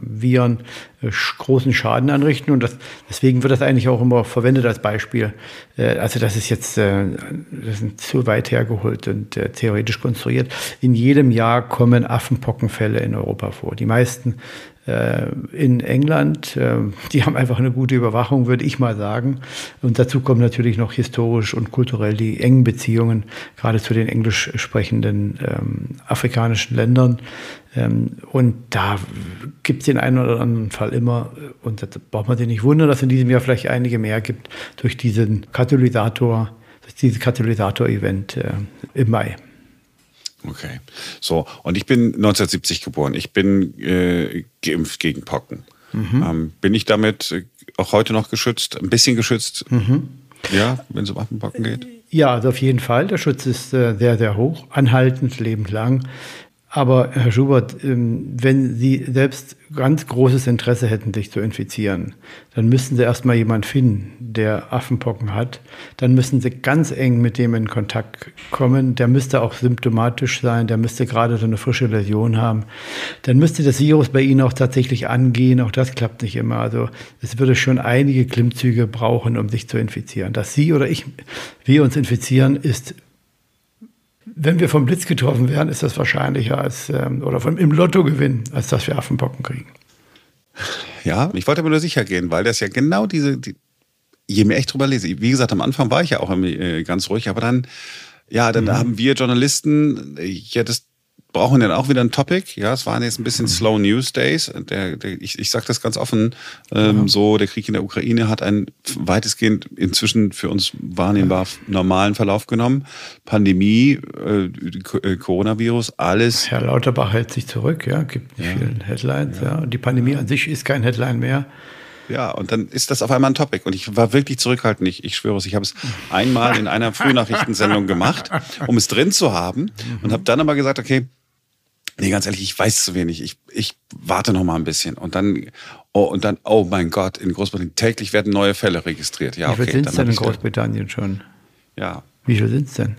Viren 0.00 0.60
äh, 1.02 1.10
großen 1.38 1.72
Schaden 1.72 2.10
anrichten. 2.10 2.52
Und 2.52 2.62
das, 2.62 2.76
deswegen 3.08 3.42
wird 3.42 3.52
das 3.52 3.62
eigentlich 3.62 3.88
auch 3.88 4.00
immer 4.00 4.24
verwendet 4.24 4.66
als 4.66 4.80
Beispiel. 4.80 5.34
Äh, 5.76 5.98
also 5.98 6.18
das 6.18 6.36
ist 6.36 6.48
jetzt 6.48 6.76
das 6.76 7.80
ist 7.80 8.00
zu 8.00 8.26
weit 8.26 8.50
hergeholt 8.50 9.08
und 9.08 9.38
theoretisch 9.54 10.00
konstruiert. 10.00 10.52
In 10.80 10.94
jedem 10.94 11.30
Jahr 11.30 11.66
kommen 11.66 12.06
Affenpockenfälle 12.06 13.00
in 13.00 13.14
Europa 13.14 13.50
vor. 13.50 13.76
Die 13.76 13.86
meisten 13.86 14.36
in 15.52 15.80
England. 15.80 16.58
Die 17.12 17.24
haben 17.24 17.36
einfach 17.36 17.58
eine 17.58 17.72
gute 17.72 17.96
Überwachung, 17.96 18.46
würde 18.46 18.64
ich 18.64 18.78
mal 18.78 18.96
sagen. 18.96 19.40
Und 19.82 19.98
dazu 19.98 20.20
kommen 20.20 20.40
natürlich 20.40 20.78
noch 20.78 20.92
historisch 20.92 21.54
und 21.54 21.72
kulturell 21.72 22.14
die 22.14 22.40
engen 22.40 22.62
Beziehungen, 22.62 23.24
gerade 23.56 23.80
zu 23.80 23.94
den 23.94 24.08
englisch 24.08 24.50
sprechenden 24.54 25.38
ähm, 25.40 25.96
afrikanischen 26.06 26.76
Ländern. 26.76 27.18
Ähm, 27.74 28.12
und 28.32 28.54
da 28.70 28.96
gibt 29.62 29.82
es 29.82 29.86
den 29.86 29.98
einen 29.98 30.18
oder 30.18 30.40
anderen 30.40 30.70
Fall 30.70 30.90
immer, 30.90 31.32
und 31.62 31.82
da 31.82 31.86
braucht 32.10 32.28
man 32.28 32.38
sich 32.38 32.46
nicht 32.46 32.62
wundern, 32.62 32.88
dass 32.88 32.98
es 32.98 33.02
in 33.02 33.08
diesem 33.08 33.30
Jahr 33.30 33.40
vielleicht 33.40 33.68
einige 33.68 33.98
mehr 33.98 34.20
gibt 34.20 34.48
durch 34.76 34.96
diesen 34.96 35.50
Katalysator, 35.52 36.50
durch 36.82 36.94
dieses 36.94 37.20
Katalysator-Event 37.20 38.36
äh, 38.38 38.52
im 38.94 39.10
Mai. 39.10 39.36
Okay. 40.48 40.80
So, 41.20 41.46
und 41.62 41.76
ich 41.76 41.86
bin 41.86 42.14
1970 42.14 42.82
geboren. 42.82 43.14
Ich 43.14 43.32
bin 43.32 43.78
äh, 43.80 44.44
geimpft 44.64 45.00
gegen 45.00 45.22
Pocken. 45.22 45.64
Mhm. 45.92 46.22
Ähm, 46.22 46.52
bin 46.60 46.74
ich 46.74 46.84
damit 46.84 47.44
auch 47.76 47.92
heute 47.92 48.12
noch 48.12 48.30
geschützt? 48.30 48.80
Ein 48.80 48.90
bisschen 48.90 49.16
geschützt? 49.16 49.70
Mhm. 49.70 50.08
Ja, 50.52 50.84
wenn 50.90 51.04
es 51.04 51.10
um 51.10 51.18
Affenpocken 51.18 51.64
geht? 51.64 51.86
Ja, 52.10 52.34
also 52.34 52.50
auf 52.50 52.60
jeden 52.60 52.78
Fall. 52.78 53.08
Der 53.08 53.18
Schutz 53.18 53.46
ist 53.46 53.72
äh, 53.72 53.94
sehr, 53.96 54.16
sehr 54.16 54.36
hoch, 54.36 54.66
anhaltend, 54.70 55.40
lebenslang. 55.40 56.06
Aber 56.76 57.08
Herr 57.12 57.32
Schubert, 57.32 57.82
ähm, 57.84 58.34
wenn 58.38 58.74
Sie 58.74 59.02
selbst 59.10 59.56
ganz 59.74 60.06
großes 60.06 60.46
Interesse 60.46 60.86
hätten, 60.86 61.14
sich 61.14 61.30
zu 61.30 61.40
infizieren, 61.40 62.14
dann 62.54 62.68
müssten 62.68 62.96
Sie 62.96 63.02
erstmal 63.02 63.36
jemanden 63.36 63.66
finden, 63.66 64.12
der 64.20 64.74
Affenpocken 64.74 65.32
hat. 65.32 65.62
Dann 65.96 66.12
müssen 66.12 66.42
Sie 66.42 66.50
ganz 66.50 66.90
eng 66.90 67.22
mit 67.22 67.38
dem 67.38 67.54
in 67.54 67.66
Kontakt 67.66 68.30
kommen. 68.50 68.94
Der 68.94 69.08
müsste 69.08 69.40
auch 69.40 69.54
symptomatisch 69.54 70.42
sein, 70.42 70.66
der 70.66 70.76
müsste 70.76 71.06
gerade 71.06 71.38
so 71.38 71.46
eine 71.46 71.56
frische 71.56 71.86
Läsion 71.86 72.36
haben. 72.36 72.64
Dann 73.22 73.38
müsste 73.38 73.62
das 73.62 73.80
Virus 73.80 74.10
bei 74.10 74.20
Ihnen 74.20 74.42
auch 74.42 74.52
tatsächlich 74.52 75.08
angehen. 75.08 75.62
Auch 75.62 75.70
das 75.70 75.94
klappt 75.94 76.20
nicht 76.20 76.36
immer. 76.36 76.58
Also 76.58 76.90
es 77.22 77.38
würde 77.38 77.54
schon 77.54 77.78
einige 77.78 78.26
Klimmzüge 78.26 78.86
brauchen, 78.86 79.38
um 79.38 79.48
sich 79.48 79.66
zu 79.66 79.78
infizieren. 79.78 80.34
Dass 80.34 80.52
Sie 80.52 80.74
oder 80.74 80.90
ich, 80.90 81.06
wir 81.64 81.82
uns 81.82 81.96
infizieren, 81.96 82.54
ist 82.54 82.94
wenn 84.36 84.60
wir 84.60 84.68
vom 84.68 84.84
Blitz 84.84 85.06
getroffen 85.06 85.48
werden, 85.48 85.70
ist 85.70 85.82
das 85.82 85.96
wahrscheinlicher 85.96 86.58
als, 86.58 86.90
ähm, 86.90 87.22
oder 87.22 87.40
vom, 87.40 87.56
im 87.56 87.72
Lotto 87.72 88.04
gewinnen, 88.04 88.44
als 88.52 88.68
dass 88.68 88.86
wir 88.86 88.96
Affenpocken 88.96 89.42
kriegen. 89.42 89.66
Ja, 91.04 91.30
ich 91.32 91.46
wollte 91.46 91.62
aber 91.62 91.70
nur 91.70 91.80
sicher 91.80 92.04
gehen, 92.04 92.30
weil 92.30 92.44
das 92.44 92.60
ja 92.60 92.68
genau 92.68 93.06
diese, 93.06 93.38
die, 93.38 93.56
je 94.28 94.44
mehr 94.44 94.58
ich 94.58 94.66
drüber 94.66 94.86
lese, 94.86 95.08
wie 95.08 95.30
gesagt, 95.30 95.52
am 95.52 95.62
Anfang 95.62 95.90
war 95.90 96.02
ich 96.02 96.10
ja 96.10 96.20
auch 96.20 96.30
äh, 96.30 96.82
ganz 96.84 97.08
ruhig, 97.08 97.28
aber 97.28 97.40
dann, 97.40 97.66
ja, 98.28 98.52
dann 98.52 98.64
mhm. 98.64 98.72
haben 98.72 98.98
wir 98.98 99.14
Journalisten 99.14 100.16
ja 100.20 100.62
das 100.62 100.86
brauchen 101.36 101.60
dann 101.60 101.70
auch 101.70 101.88
wieder 101.88 102.00
ein 102.00 102.10
Topic. 102.10 102.58
Ja, 102.58 102.72
es 102.72 102.86
waren 102.86 103.02
jetzt 103.02 103.20
ein 103.20 103.24
bisschen 103.24 103.44
mhm. 103.44 103.50
Slow 103.50 103.78
News 103.78 104.12
Days. 104.12 104.50
Der, 104.54 104.96
der, 104.96 105.20
ich 105.20 105.38
ich 105.38 105.50
sage 105.50 105.66
das 105.66 105.82
ganz 105.82 105.96
offen, 105.96 106.34
ähm, 106.72 107.02
ja. 107.02 107.08
so 107.08 107.36
der 107.36 107.46
Krieg 107.46 107.68
in 107.68 107.74
der 107.74 107.84
Ukraine 107.84 108.28
hat 108.28 108.42
einen 108.42 108.66
weitestgehend 108.98 109.66
inzwischen 109.76 110.32
für 110.32 110.48
uns 110.48 110.72
wahrnehmbar 110.80 111.46
normalen 111.66 112.14
Verlauf 112.14 112.46
genommen. 112.46 112.86
Pandemie, 113.24 114.00
äh, 114.24 114.50
äh, 115.02 115.16
Coronavirus, 115.16 115.98
alles. 115.98 116.50
Herr 116.50 116.62
Lauterbach 116.62 117.12
hält 117.12 117.32
sich 117.32 117.46
zurück, 117.46 117.86
ja, 117.86 118.02
gibt 118.02 118.38
nicht 118.38 118.48
ja. 118.48 118.56
viele 118.56 118.84
Headlines. 118.84 119.40
Ja. 119.40 119.46
ja. 119.46 119.58
Und 119.58 119.70
die 119.70 119.78
Pandemie 119.78 120.16
an 120.16 120.26
sich 120.26 120.48
ist 120.48 120.64
kein 120.64 120.82
Headline 120.82 121.18
mehr. 121.18 121.46
Ja, 122.08 122.30
und 122.30 122.52
dann 122.52 122.68
ist 122.68 122.90
das 122.90 123.02
auf 123.02 123.10
einmal 123.10 123.30
ein 123.30 123.34
Topic. 123.34 123.64
Und 123.64 123.74
ich 123.74 123.96
war 123.96 124.12
wirklich 124.12 124.38
zurückhaltend. 124.38 124.88
Ich, 124.88 125.04
ich 125.04 125.16
schwöre 125.16 125.36
es, 125.36 125.46
ich 125.46 125.54
habe 125.54 125.64
es 125.64 125.74
einmal 126.10 126.56
in 126.56 126.68
einer 126.68 126.92
Frühnachrichtensendung 126.94 127.86
gemacht, 127.86 128.30
um 128.66 128.76
es 128.76 128.88
drin 128.88 129.12
zu 129.12 129.32
haben. 129.32 129.70
Und 130.02 130.12
habe 130.12 130.22
dann 130.22 130.40
aber 130.40 130.54
gesagt, 130.54 130.78
okay, 130.78 131.08
Nee, 131.98 132.10
ganz 132.10 132.26
ehrlich, 132.26 132.42
ich 132.42 132.58
weiß 132.58 132.84
zu 132.84 132.94
wenig. 132.94 133.22
Ich, 133.22 133.38
ich 133.50 133.76
warte 133.98 134.32
noch 134.32 134.44
mal 134.44 134.56
ein 134.56 134.64
bisschen. 134.64 134.98
Und 134.98 135.14
dann, 135.14 135.46
oh, 135.92 136.04
und 136.04 136.24
dann, 136.24 136.36
oh 136.44 136.66
mein 136.68 136.90
Gott, 136.90 137.16
in 137.16 137.32
Großbritannien 137.32 137.74
täglich 137.74 138.12
werden 138.12 138.32
neue 138.32 138.54
Fälle 138.54 138.84
registriert. 138.84 139.36
Ja, 139.36 139.52
Wie 139.52 139.54
viel 139.56 139.62
okay, 139.64 139.72
sind 139.72 139.86
es 139.86 139.94
denn 139.94 140.08
in 140.08 140.16
Großbritannien 140.16 140.88
schon? 140.90 141.22
Ja. 141.78 142.02
Wie 142.26 142.36
viel 142.36 142.48
sind 142.48 142.68
es 142.68 142.74
denn? 142.74 142.96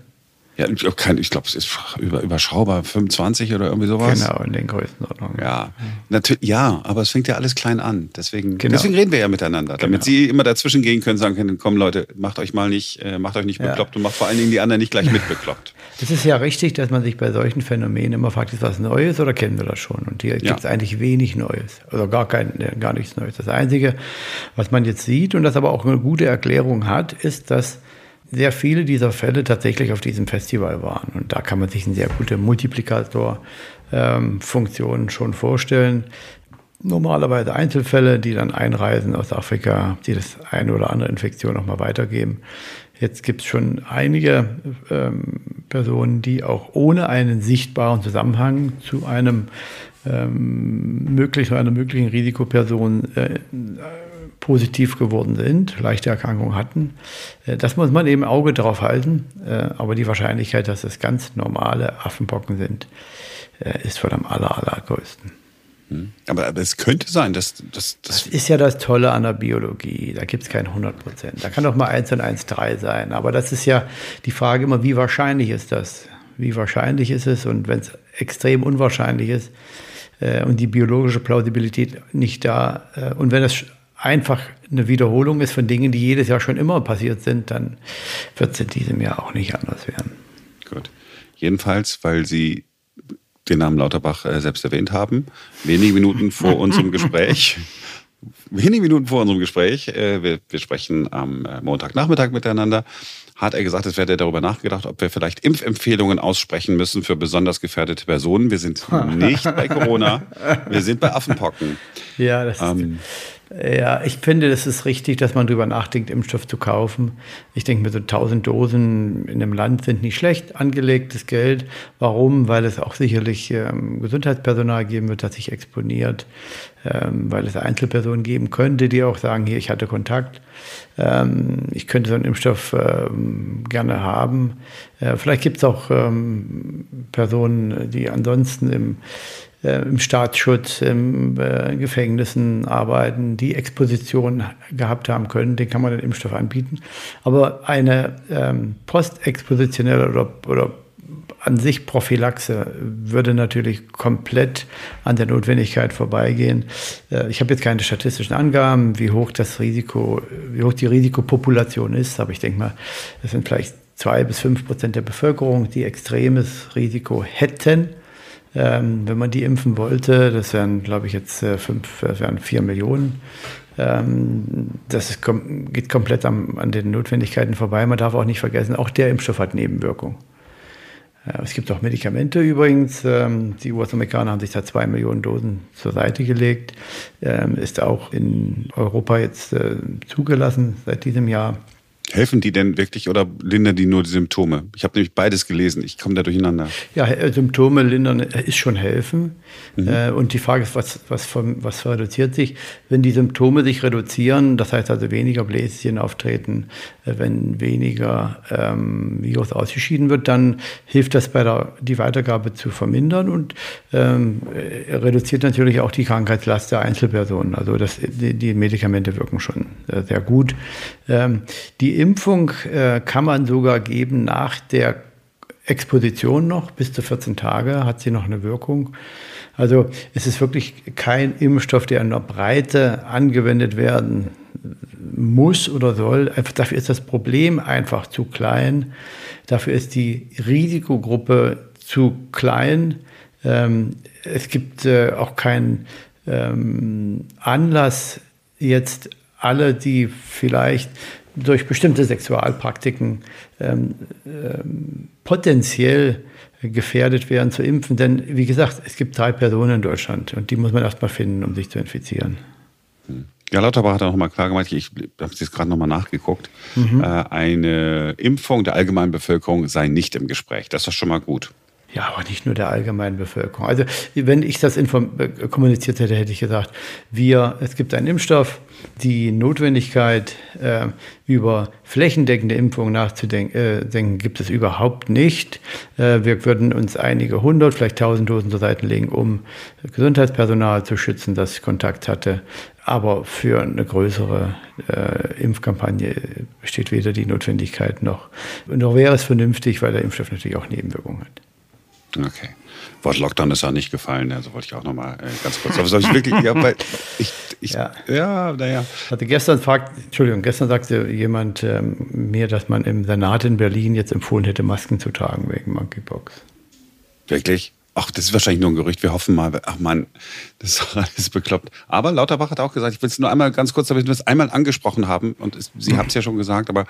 Ja, 0.58 0.68
ich 0.68 0.74
glaube, 0.80 0.96
glaub, 0.96 1.46
es 1.46 1.54
ist 1.54 1.78
über, 2.00 2.20
überschaubar, 2.20 2.82
25 2.82 3.54
oder 3.54 3.66
irgendwie 3.66 3.86
sowas. 3.86 4.20
Genau, 4.20 4.42
in 4.42 4.52
den 4.52 4.66
Größenordnungen. 4.66 5.38
Ja, 5.40 5.72
natürlich, 6.08 6.42
ja, 6.42 6.80
aber 6.82 7.02
es 7.02 7.10
fängt 7.10 7.28
ja 7.28 7.36
alles 7.36 7.54
klein 7.54 7.78
an. 7.78 8.10
Deswegen, 8.16 8.58
genau. 8.58 8.72
deswegen 8.72 8.96
reden 8.96 9.12
wir 9.12 9.20
ja 9.20 9.28
miteinander, 9.28 9.76
damit 9.76 10.00
genau. 10.00 10.04
Sie 10.04 10.28
immer 10.28 10.42
dazwischen 10.42 10.82
gehen 10.82 11.00
können, 11.00 11.16
sagen 11.16 11.36
können, 11.36 11.58
komm 11.58 11.76
Leute, 11.76 12.08
macht 12.16 12.40
euch 12.40 12.54
mal 12.54 12.68
nicht, 12.68 13.00
äh, 13.02 13.20
macht 13.20 13.36
euch 13.36 13.44
nicht 13.44 13.60
ja. 13.60 13.68
bekloppt 13.68 13.94
und 13.94 14.02
macht 14.02 14.16
vor 14.16 14.26
allen 14.26 14.36
Dingen 14.36 14.50
die 14.50 14.58
anderen 14.58 14.80
nicht 14.80 14.90
gleich 14.90 15.12
mitbekloppt. 15.12 15.74
Es 16.00 16.10
ist 16.10 16.24
ja 16.24 16.36
richtig, 16.36 16.72
dass 16.72 16.90
man 16.90 17.04
sich 17.04 17.16
bei 17.16 17.30
solchen 17.30 17.62
Phänomenen 17.62 18.14
immer 18.14 18.32
fragt, 18.32 18.52
ist 18.52 18.60
was 18.60 18.80
Neues 18.80 19.20
oder 19.20 19.34
kennen 19.34 19.58
wir 19.58 19.64
das 19.64 19.78
schon? 19.78 20.06
Und 20.10 20.22
hier 20.22 20.34
ja. 20.34 20.38
gibt 20.38 20.58
es 20.58 20.66
eigentlich 20.66 20.98
wenig 20.98 21.36
Neues, 21.36 21.82
also 21.88 22.08
gar, 22.08 22.26
kein, 22.26 22.52
gar 22.80 22.94
nichts 22.94 23.16
Neues. 23.16 23.36
Das 23.36 23.46
Einzige, 23.46 23.94
was 24.56 24.72
man 24.72 24.84
jetzt 24.84 25.04
sieht 25.04 25.36
und 25.36 25.44
das 25.44 25.56
aber 25.56 25.70
auch 25.70 25.84
eine 25.84 25.98
gute 25.98 26.26
Erklärung 26.26 26.86
hat, 26.86 27.12
ist, 27.12 27.52
dass 27.52 27.78
sehr 28.30 28.52
viele 28.52 28.84
dieser 28.84 29.10
Fälle 29.12 29.44
tatsächlich 29.44 29.92
auf 29.92 30.00
diesem 30.00 30.26
Festival 30.26 30.82
waren. 30.82 31.12
Und 31.14 31.32
da 31.32 31.40
kann 31.40 31.58
man 31.58 31.68
sich 31.68 31.86
eine 31.86 31.94
sehr 31.94 32.08
gute 32.08 32.36
Multiplikatorfunktion 32.36 35.00
ähm, 35.00 35.08
schon 35.08 35.32
vorstellen. 35.32 36.04
Normalerweise 36.80 37.54
Einzelfälle, 37.54 38.20
die 38.20 38.34
dann 38.34 38.52
einreisen 38.52 39.16
aus 39.16 39.32
Afrika, 39.32 39.98
die 40.06 40.14
das 40.14 40.36
eine 40.50 40.74
oder 40.74 40.90
andere 40.90 41.08
Infektion 41.08 41.54
nochmal 41.54 41.80
weitergeben. 41.80 42.42
Jetzt 43.00 43.22
gibt 43.22 43.40
es 43.40 43.46
schon 43.46 43.80
einige 43.88 44.50
ähm, 44.90 45.40
Personen, 45.68 46.22
die 46.22 46.44
auch 46.44 46.70
ohne 46.74 47.08
einen 47.08 47.40
sichtbaren 47.40 48.02
Zusammenhang 48.02 48.72
zu 48.80 49.06
einem 49.06 49.44
ähm, 50.06 51.14
möglichen, 51.14 51.56
einer 51.56 51.70
möglichen 51.70 52.08
Risikoperson 52.08 53.16
äh, 53.16 53.38
positiv 54.40 54.98
geworden 54.98 55.36
sind, 55.36 55.78
leichte 55.80 56.10
Erkrankungen 56.10 56.54
hatten. 56.54 56.94
Äh, 57.46 57.56
das 57.56 57.76
muss 57.76 57.90
man 57.90 58.06
eben 58.06 58.24
Auge 58.24 58.52
drauf 58.52 58.80
halten. 58.80 59.26
Äh, 59.46 59.70
aber 59.78 59.94
die 59.94 60.06
Wahrscheinlichkeit, 60.06 60.68
dass 60.68 60.84
es 60.84 60.98
ganz 60.98 61.36
normale 61.36 62.04
Affenpocken 62.04 62.58
sind, 62.58 62.86
äh, 63.60 63.82
ist 63.86 63.98
von 63.98 64.12
am 64.12 64.26
aller, 64.26 64.58
allergrößten. 64.58 65.32
Hm. 65.88 66.12
Aber, 66.26 66.46
aber, 66.46 66.60
es 66.60 66.76
könnte 66.76 67.10
sein, 67.10 67.32
dass, 67.32 67.54
dass, 67.72 68.00
dass. 68.02 68.24
Das 68.24 68.26
ist 68.26 68.48
ja 68.48 68.56
das 68.56 68.78
Tolle 68.78 69.10
an 69.10 69.22
der 69.22 69.32
Biologie. 69.32 70.12
Da 70.14 70.24
gibt 70.24 70.42
es 70.42 70.48
kein 70.48 70.66
100 70.66 70.98
Prozent. 70.98 71.42
Da 71.42 71.48
kann 71.48 71.64
doch 71.64 71.74
mal 71.74 71.86
1 71.86 72.12
und 72.12 72.20
1 72.20 72.46
3 72.46 72.76
sein. 72.76 73.12
Aber 73.12 73.32
das 73.32 73.52
ist 73.52 73.64
ja 73.64 73.84
die 74.26 74.30
Frage 74.30 74.64
immer, 74.64 74.82
wie 74.82 74.96
wahrscheinlich 74.96 75.50
ist 75.50 75.72
das? 75.72 76.06
Wie 76.36 76.54
wahrscheinlich 76.54 77.10
ist 77.10 77.26
es? 77.26 77.46
Und 77.46 77.68
wenn 77.68 77.80
es 77.80 77.92
extrem 78.16 78.62
unwahrscheinlich 78.62 79.30
ist 79.30 79.50
äh, 80.20 80.44
und 80.44 80.60
die 80.60 80.66
biologische 80.66 81.20
Plausibilität 81.20 82.14
nicht 82.14 82.44
da, 82.44 82.84
äh, 82.94 83.14
und 83.14 83.32
wenn 83.32 83.42
es 83.42 83.64
einfach 83.98 84.40
eine 84.70 84.88
Wiederholung 84.88 85.40
ist 85.40 85.52
von 85.52 85.66
Dingen, 85.66 85.92
die 85.92 85.98
jedes 85.98 86.28
Jahr 86.28 86.40
schon 86.40 86.56
immer 86.56 86.80
passiert 86.80 87.22
sind, 87.22 87.50
dann 87.50 87.76
wird 88.36 88.54
es 88.54 88.60
in 88.60 88.68
diesem 88.68 89.00
Jahr 89.00 89.22
auch 89.22 89.34
nicht 89.34 89.54
anders 89.54 89.88
werden. 89.88 90.12
Gut. 90.68 90.90
Jedenfalls, 91.36 91.98
weil 92.02 92.26
Sie 92.26 92.64
den 93.48 93.58
Namen 93.58 93.78
Lauterbach 93.78 94.24
äh, 94.24 94.40
selbst 94.40 94.64
erwähnt 94.64 94.92
haben, 94.92 95.26
wenige 95.64 95.92
Minuten 95.94 96.30
vor 96.30 96.58
unserem 96.58 96.92
Gespräch, 96.92 97.58
wenige 98.50 98.82
Minuten 98.82 99.06
vor 99.06 99.22
unserem 99.22 99.38
Gespräch, 99.38 99.86
wir, 99.86 100.40
wir, 100.48 100.58
sprechen 100.58 101.12
am 101.12 101.46
äh, 101.46 101.60
Montagnachmittag 101.62 102.30
miteinander, 102.30 102.84
hat 103.36 103.54
er 103.54 103.62
gesagt, 103.62 103.86
es 103.86 103.96
werde 103.96 104.16
darüber 104.16 104.40
nachgedacht, 104.40 104.84
ob 104.84 105.00
wir 105.00 105.10
vielleicht 105.10 105.40
Impfempfehlungen 105.40 106.18
aussprechen 106.18 106.76
müssen 106.76 107.04
für 107.04 107.16
besonders 107.16 107.60
gefährdete 107.60 108.04
Personen. 108.04 108.50
Wir 108.50 108.58
sind 108.58 108.84
nicht 109.16 109.44
bei 109.44 109.68
Corona, 109.68 110.22
wir 110.68 110.82
sind 110.82 111.00
bei 111.00 111.14
Affenpocken. 111.14 111.78
Ja, 112.18 112.44
das 112.44 112.60
ähm, 112.60 112.94
ist 112.96 113.27
ja, 113.50 114.02
ich 114.04 114.18
finde, 114.18 114.50
es 114.50 114.66
ist 114.66 114.84
richtig, 114.84 115.16
dass 115.16 115.34
man 115.34 115.46
darüber 115.46 115.64
nachdenkt, 115.64 116.10
Impfstoff 116.10 116.46
zu 116.46 116.58
kaufen. 116.58 117.12
Ich 117.54 117.64
denke 117.64 117.82
mir, 117.82 117.90
so 117.90 117.98
1000 117.98 118.46
Dosen 118.46 119.24
in 119.26 119.42
einem 119.42 119.54
Land 119.54 119.86
sind 119.86 120.02
nicht 120.02 120.16
schlecht 120.16 120.56
angelegtes 120.56 121.24
Geld. 121.24 121.64
Warum? 121.98 122.46
Weil 122.48 122.66
es 122.66 122.78
auch 122.78 122.94
sicherlich 122.94 123.50
ähm, 123.50 124.02
Gesundheitspersonal 124.02 124.84
geben 124.84 125.08
wird, 125.08 125.22
das 125.22 125.34
sich 125.34 125.50
exponiert, 125.50 126.26
ähm, 126.84 127.32
weil 127.32 127.46
es 127.46 127.56
Einzelpersonen 127.56 128.22
geben 128.22 128.50
könnte, 128.50 128.90
die 128.90 129.02
auch 129.02 129.16
sagen, 129.16 129.46
hier, 129.46 129.56
ich 129.56 129.70
hatte 129.70 129.86
Kontakt, 129.86 130.42
ähm, 130.98 131.68
ich 131.70 131.86
könnte 131.86 132.10
so 132.10 132.16
einen 132.16 132.24
Impfstoff 132.24 132.76
ähm, 132.78 133.64
gerne 133.70 134.02
haben. 134.02 134.58
Äh, 135.00 135.16
vielleicht 135.16 135.42
gibt 135.42 135.56
es 135.56 135.64
auch 135.64 135.90
ähm, 135.90 136.86
Personen, 137.12 137.90
die 137.90 138.10
ansonsten 138.10 138.70
im 138.70 138.96
äh, 139.62 139.82
im 139.82 139.98
Staatsschutz, 139.98 140.82
in 140.82 141.36
äh, 141.38 141.76
Gefängnissen 141.76 142.66
arbeiten, 142.66 143.36
die 143.36 143.54
Exposition 143.54 144.44
gehabt 144.70 145.08
haben 145.08 145.28
können, 145.28 145.56
den 145.56 145.68
kann 145.68 145.82
man 145.82 145.92
den 145.92 146.00
Impfstoff 146.00 146.32
anbieten. 146.32 146.80
Aber 147.24 147.68
eine 147.68 148.16
ähm, 148.30 148.76
postexpositionelle 148.86 150.08
oder, 150.08 150.30
oder 150.46 150.70
an 151.40 151.56
sich 151.56 151.86
Prophylaxe 151.86 152.66
würde 152.80 153.34
natürlich 153.34 153.88
komplett 153.88 154.66
an 155.04 155.16
der 155.16 155.26
Notwendigkeit 155.26 155.92
vorbeigehen. 155.92 156.64
Äh, 157.10 157.28
ich 157.28 157.40
habe 157.40 157.52
jetzt 157.52 157.62
keine 157.62 157.82
statistischen 157.82 158.36
Angaben, 158.36 158.98
wie 158.98 159.10
hoch 159.10 159.30
das 159.30 159.60
Risiko, 159.60 160.20
wie 160.52 160.62
hoch 160.62 160.72
die 160.72 160.86
Risikopopulation 160.86 161.94
ist, 161.94 162.20
aber 162.20 162.32
ich 162.32 162.38
denke 162.38 162.58
mal, 162.58 162.74
es 163.22 163.32
sind 163.32 163.46
vielleicht 163.46 163.74
zwei 163.96 164.24
bis 164.24 164.38
fünf 164.38 164.66
Prozent 164.66 164.96
der 164.96 165.02
Bevölkerung, 165.02 165.70
die 165.70 165.84
extremes 165.84 166.76
Risiko 166.76 167.24
hätten. 167.24 167.88
Ähm, 168.58 169.02
wenn 169.06 169.18
man 169.18 169.30
die 169.30 169.44
impfen 169.44 169.76
wollte, 169.78 170.32
das 170.32 170.52
wären, 170.52 170.82
glaube 170.82 171.06
ich, 171.06 171.12
jetzt 171.12 171.44
äh, 171.44 171.58
fünf, 171.58 172.00
das 172.00 172.18
wären 172.18 172.38
vier 172.38 172.60
Millionen. 172.60 173.20
Ähm, 173.78 174.70
das 174.88 175.10
ist, 175.10 175.22
geht 175.22 175.88
komplett 175.88 176.24
am, 176.24 176.58
an 176.58 176.72
den 176.72 176.90
Notwendigkeiten 176.90 177.54
vorbei. 177.54 177.86
Man 177.86 177.98
darf 177.98 178.14
auch 178.14 178.24
nicht 178.24 178.40
vergessen, 178.40 178.74
auch 178.74 178.90
der 178.90 179.10
Impfstoff 179.10 179.38
hat 179.38 179.54
Nebenwirkungen. 179.54 180.16
Äh, 181.24 181.40
es 181.42 181.54
gibt 181.54 181.70
auch 181.70 181.82
Medikamente 181.82 182.40
übrigens. 182.40 183.04
Ähm, 183.04 183.54
die 183.62 183.70
US-Amerikaner 183.70 184.32
haben 184.32 184.40
sich 184.40 184.50
da 184.50 184.64
zwei 184.64 184.88
Millionen 184.88 185.22
Dosen 185.22 185.60
zur 185.72 185.92
Seite 185.92 186.24
gelegt. 186.24 186.72
Ähm, 187.22 187.54
ist 187.54 187.80
auch 187.80 188.12
in 188.12 188.70
Europa 188.74 189.18
jetzt 189.18 189.52
äh, 189.52 189.76
zugelassen 190.08 190.78
seit 190.84 191.04
diesem 191.04 191.28
Jahr. 191.28 191.58
Helfen 192.10 192.40
die 192.40 192.52
denn 192.52 192.78
wirklich 192.78 193.10
oder 193.10 193.26
lindern 193.42 193.76
die 193.76 193.84
nur 193.84 194.02
die 194.02 194.08
Symptome? 194.08 194.64
Ich 194.74 194.82
habe 194.82 194.94
nämlich 194.94 195.12
beides 195.12 195.46
gelesen. 195.46 195.82
Ich 195.84 195.98
komme 195.98 196.14
da 196.14 196.22
durcheinander. 196.22 196.68
Ja, 196.94 197.06
äh, 197.06 197.30
Symptome 197.30 197.82
lindern 197.82 198.20
äh, 198.20 198.44
ist 198.44 198.56
schon 198.56 198.76
helfen. 198.76 199.32
Mhm. 199.76 199.88
Äh, 199.88 200.10
und 200.12 200.32
die 200.32 200.38
Frage 200.38 200.62
ist, 200.62 200.74
was, 200.74 201.00
was, 201.08 201.28
was 201.34 201.84
reduziert 201.84 202.34
sich? 202.34 202.54
Wenn 202.88 203.02
die 203.02 203.10
Symptome 203.10 203.62
sich 203.62 203.82
reduzieren, 203.82 204.56
das 204.56 204.72
heißt 204.72 204.90
also 204.90 205.10
weniger 205.10 205.44
Bläschen 205.44 205.98
auftreten, 205.98 206.68
wenn 207.04 207.60
weniger 207.60 208.42
ähm, 208.50 209.18
Virus 209.20 209.52
ausgeschieden 209.52 210.08
wird, 210.08 210.28
dann 210.28 210.60
hilft 210.86 211.14
das 211.14 211.28
bei 211.28 211.44
der 211.44 211.74
die 211.80 211.98
Weitergabe 211.98 212.54
zu 212.54 212.70
vermindern 212.70 213.28
und 213.28 213.54
ähm, 213.92 214.40
reduziert 214.88 215.42
natürlich 215.42 215.80
auch 215.80 215.90
die 215.90 216.04
Krankheitslast 216.04 216.72
der 216.72 216.80
Einzelpersonen. 216.80 217.54
Also 217.54 217.76
das, 217.76 217.98
die, 218.00 218.32
die 218.32 218.54
Medikamente 218.54 219.16
wirken 219.16 219.40
schon 219.40 219.66
sehr 220.06 220.20
gut. 220.20 220.54
Ähm, 221.08 221.42
die 221.80 221.97
Impfung 221.98 222.52
äh, 222.72 223.00
kann 223.04 223.24
man 223.24 223.46
sogar 223.46 223.80
geben 223.80 224.24
nach 224.24 224.60
der 224.60 225.02
Exposition 225.66 226.48
noch, 226.48 226.70
bis 226.70 226.92
zu 226.92 227.02
14 227.02 227.36
Tage 227.36 227.84
hat 227.84 228.00
sie 228.00 228.10
noch 228.10 228.24
eine 228.24 228.42
Wirkung. 228.42 228.94
Also 229.56 229.86
es 230.14 230.26
ist 230.26 230.40
wirklich 230.40 230.74
kein 230.94 231.36
Impfstoff, 231.38 231.84
der 231.84 232.00
in 232.00 232.10
der 232.10 232.20
Breite 232.20 233.04
angewendet 233.06 233.76
werden 233.76 234.28
muss 235.14 235.68
oder 235.68 235.94
soll. 235.94 236.30
Einfach 236.34 236.52
dafür 236.52 236.78
ist 236.78 236.88
das 236.88 237.00
Problem 237.00 237.58
einfach 237.58 238.06
zu 238.06 238.24
klein. 238.24 238.92
Dafür 239.46 239.72
ist 239.72 239.94
die 239.94 240.28
Risikogruppe 240.46 241.68
zu 241.78 242.16
klein. 242.32 243.00
Ähm, 243.44 243.96
es 244.24 244.48
gibt 244.48 244.84
äh, 244.84 245.12
auch 245.12 245.36
keinen 245.36 245.86
ähm, 246.26 247.26
Anlass, 247.40 248.20
jetzt 248.58 249.10
alle, 249.40 249.74
die 249.74 250.06
vielleicht 250.06 250.90
durch 251.42 251.66
bestimmte 251.66 252.04
Sexualpraktiken 252.04 253.20
ähm, 253.60 253.94
ähm, 254.26 255.08
potenziell 255.24 256.24
gefährdet 256.62 257.30
werden 257.30 257.52
zu 257.52 257.62
impfen. 257.62 257.96
Denn 257.96 258.36
wie 258.36 258.46
gesagt, 258.46 258.82
es 258.84 258.96
gibt 258.96 259.16
drei 259.16 259.32
Personen 259.32 259.76
in 259.76 259.82
Deutschland 259.82 260.34
und 260.34 260.50
die 260.50 260.56
muss 260.56 260.72
man 260.72 260.82
erstmal 260.82 261.08
finden, 261.08 261.44
um 261.44 261.54
sich 261.54 261.70
zu 261.70 261.78
infizieren. 261.78 262.36
Hm. 263.06 263.26
Ja, 263.50 263.60
Lauterbach 263.60 263.94
hat 263.94 264.02
auch 264.02 264.10
nochmal 264.10 264.28
klar 264.28 264.48
gemacht, 264.48 264.70
ich 264.72 264.90
habe 265.20 265.32
es 265.32 265.40
jetzt 265.40 265.52
gerade 265.52 265.70
nochmal 265.70 265.88
nachgeguckt, 265.88 266.50
mhm. 266.76 267.02
äh, 267.02 267.06
eine 267.06 268.14
Impfung 268.18 268.62
der 268.62 268.74
allgemeinen 268.74 269.10
Bevölkerung 269.10 269.68
sei 269.68 269.88
nicht 269.88 270.16
im 270.16 270.26
Gespräch. 270.26 270.68
Das 270.68 270.86
ist 270.86 270.94
schon 270.94 271.08
mal 271.08 271.20
gut. 271.20 271.50
Ja, 271.98 272.12
aber 272.14 272.22
nicht 272.28 272.46
nur 272.46 272.54
der 272.54 272.70
allgemeinen 272.70 273.16
Bevölkerung. 273.16 273.66
Also 273.66 273.82
wenn 274.14 274.44
ich 274.44 274.60
das 274.60 274.78
kommuniziert 275.50 275.98
hätte, 275.98 276.14
hätte 276.14 276.30
ich 276.30 276.38
gesagt, 276.38 276.70
wir, 277.10 277.56
es 277.60 277.74
gibt 277.74 277.92
einen 277.92 278.06
Impfstoff, 278.06 278.60
die 279.02 279.32
Notwendigkeit, 279.32 280.36
äh, 280.62 280.86
über 281.26 281.72
flächendeckende 281.82 282.54
Impfungen 282.54 282.92
nachzudenken, 282.92 283.58
äh, 283.92 284.16
gibt 284.16 284.38
es 284.38 284.48
überhaupt 284.48 285.08
nicht. 285.10 285.58
Äh, 285.96 286.20
wir 286.22 286.44
würden 286.44 286.72
uns 286.72 286.96
einige 286.96 287.42
hundert, 287.42 287.74
vielleicht 287.74 287.98
tausend 287.98 288.30
Dosen 288.30 288.52
zur 288.52 288.60
Seite 288.60 288.86
legen, 288.86 289.08
um 289.08 289.40
Gesundheitspersonal 289.82 290.84
zu 290.84 290.96
schützen, 290.96 291.34
das 291.34 291.62
Kontakt 291.62 292.06
hatte. 292.06 292.42
Aber 292.84 293.24
für 293.24 293.60
eine 293.60 293.84
größere 293.84 294.54
äh, 294.86 295.42
Impfkampagne 295.42 296.14
besteht 296.60 296.92
weder 296.92 297.12
die 297.12 297.26
Notwendigkeit 297.26 298.04
noch, 298.04 298.28
noch 298.68 298.94
wäre 298.94 299.16
es 299.16 299.24
vernünftig, 299.24 299.82
weil 299.82 299.90
der 299.90 300.02
Impfstoff 300.02 300.30
natürlich 300.30 300.56
auch 300.56 300.68
Nebenwirkungen 300.68 301.22
hat. 301.22 301.47
Okay. 302.26 302.50
Wort 303.02 303.18
Lockdown 303.18 303.50
ist 303.50 303.64
auch 303.64 303.70
nicht 303.70 303.90
gefallen, 303.90 304.32
also 304.32 304.52
wollte 304.52 304.66
ich 304.66 304.74
auch 304.74 304.82
nochmal 304.82 305.18
äh, 305.20 305.26
ganz 305.42 305.60
kurz. 305.62 305.78
Aber 305.78 305.86
soll 305.86 306.00
ich 306.00 306.12
wirklich, 306.12 306.34
ja, 306.42 306.54
weil 306.60 306.74
ich, 307.18 307.32
ich 307.60 307.72
ja, 307.72 307.92
ja 308.08 308.52
naja. 308.52 308.84
Hatte 309.10 309.26
gestern 309.26 309.60
fragt, 309.60 309.96
Entschuldigung, 309.96 310.42
gestern 310.42 310.68
sagte 310.68 311.08
jemand 311.08 311.62
ähm, 311.62 311.96
mir, 312.10 312.48
dass 312.48 312.68
man 312.68 312.84
im 312.84 313.04
Senat 313.04 313.44
in 313.44 313.56
Berlin 313.56 313.94
jetzt 313.94 314.12
empfohlen 314.12 314.44
hätte, 314.44 314.62
Masken 314.62 314.98
zu 314.98 315.10
tragen 315.10 315.48
wegen 315.48 315.72
Monkeypox. 315.72 316.32
Wirklich? 317.28 317.72
Ach, 318.00 318.12
das 318.12 318.26
ist 318.26 318.32
wahrscheinlich 318.32 318.60
nur 318.60 318.70
ein 318.70 318.76
Gerücht. 318.76 319.02
Wir 319.02 319.12
hoffen 319.12 319.34
mal. 319.34 319.50
Ach 319.66 319.80
man, 319.80 320.06
das 320.60 320.74
ist 320.74 320.96
alles 320.96 321.30
bekloppt. 321.30 321.70
Aber 321.88 322.12
Lauterbach 322.12 322.52
hat 322.52 322.60
auch 322.60 322.72
gesagt, 322.72 322.94
ich 322.94 323.02
will 323.02 323.08
es 323.08 323.18
nur 323.18 323.28
einmal 323.28 323.50
ganz 323.50 323.74
kurz, 323.74 323.88
damit 323.88 324.06
wir 324.06 324.12
es 324.12 324.24
einmal 324.24 324.50
angesprochen 324.50 325.08
haben. 325.08 325.32
Und 325.32 325.56
es, 325.56 325.72
Sie 325.76 325.96
haben 325.96 326.06
es 326.06 326.14
ja 326.14 326.22
schon 326.22 326.36
gesagt, 326.36 326.70
aber 326.70 326.86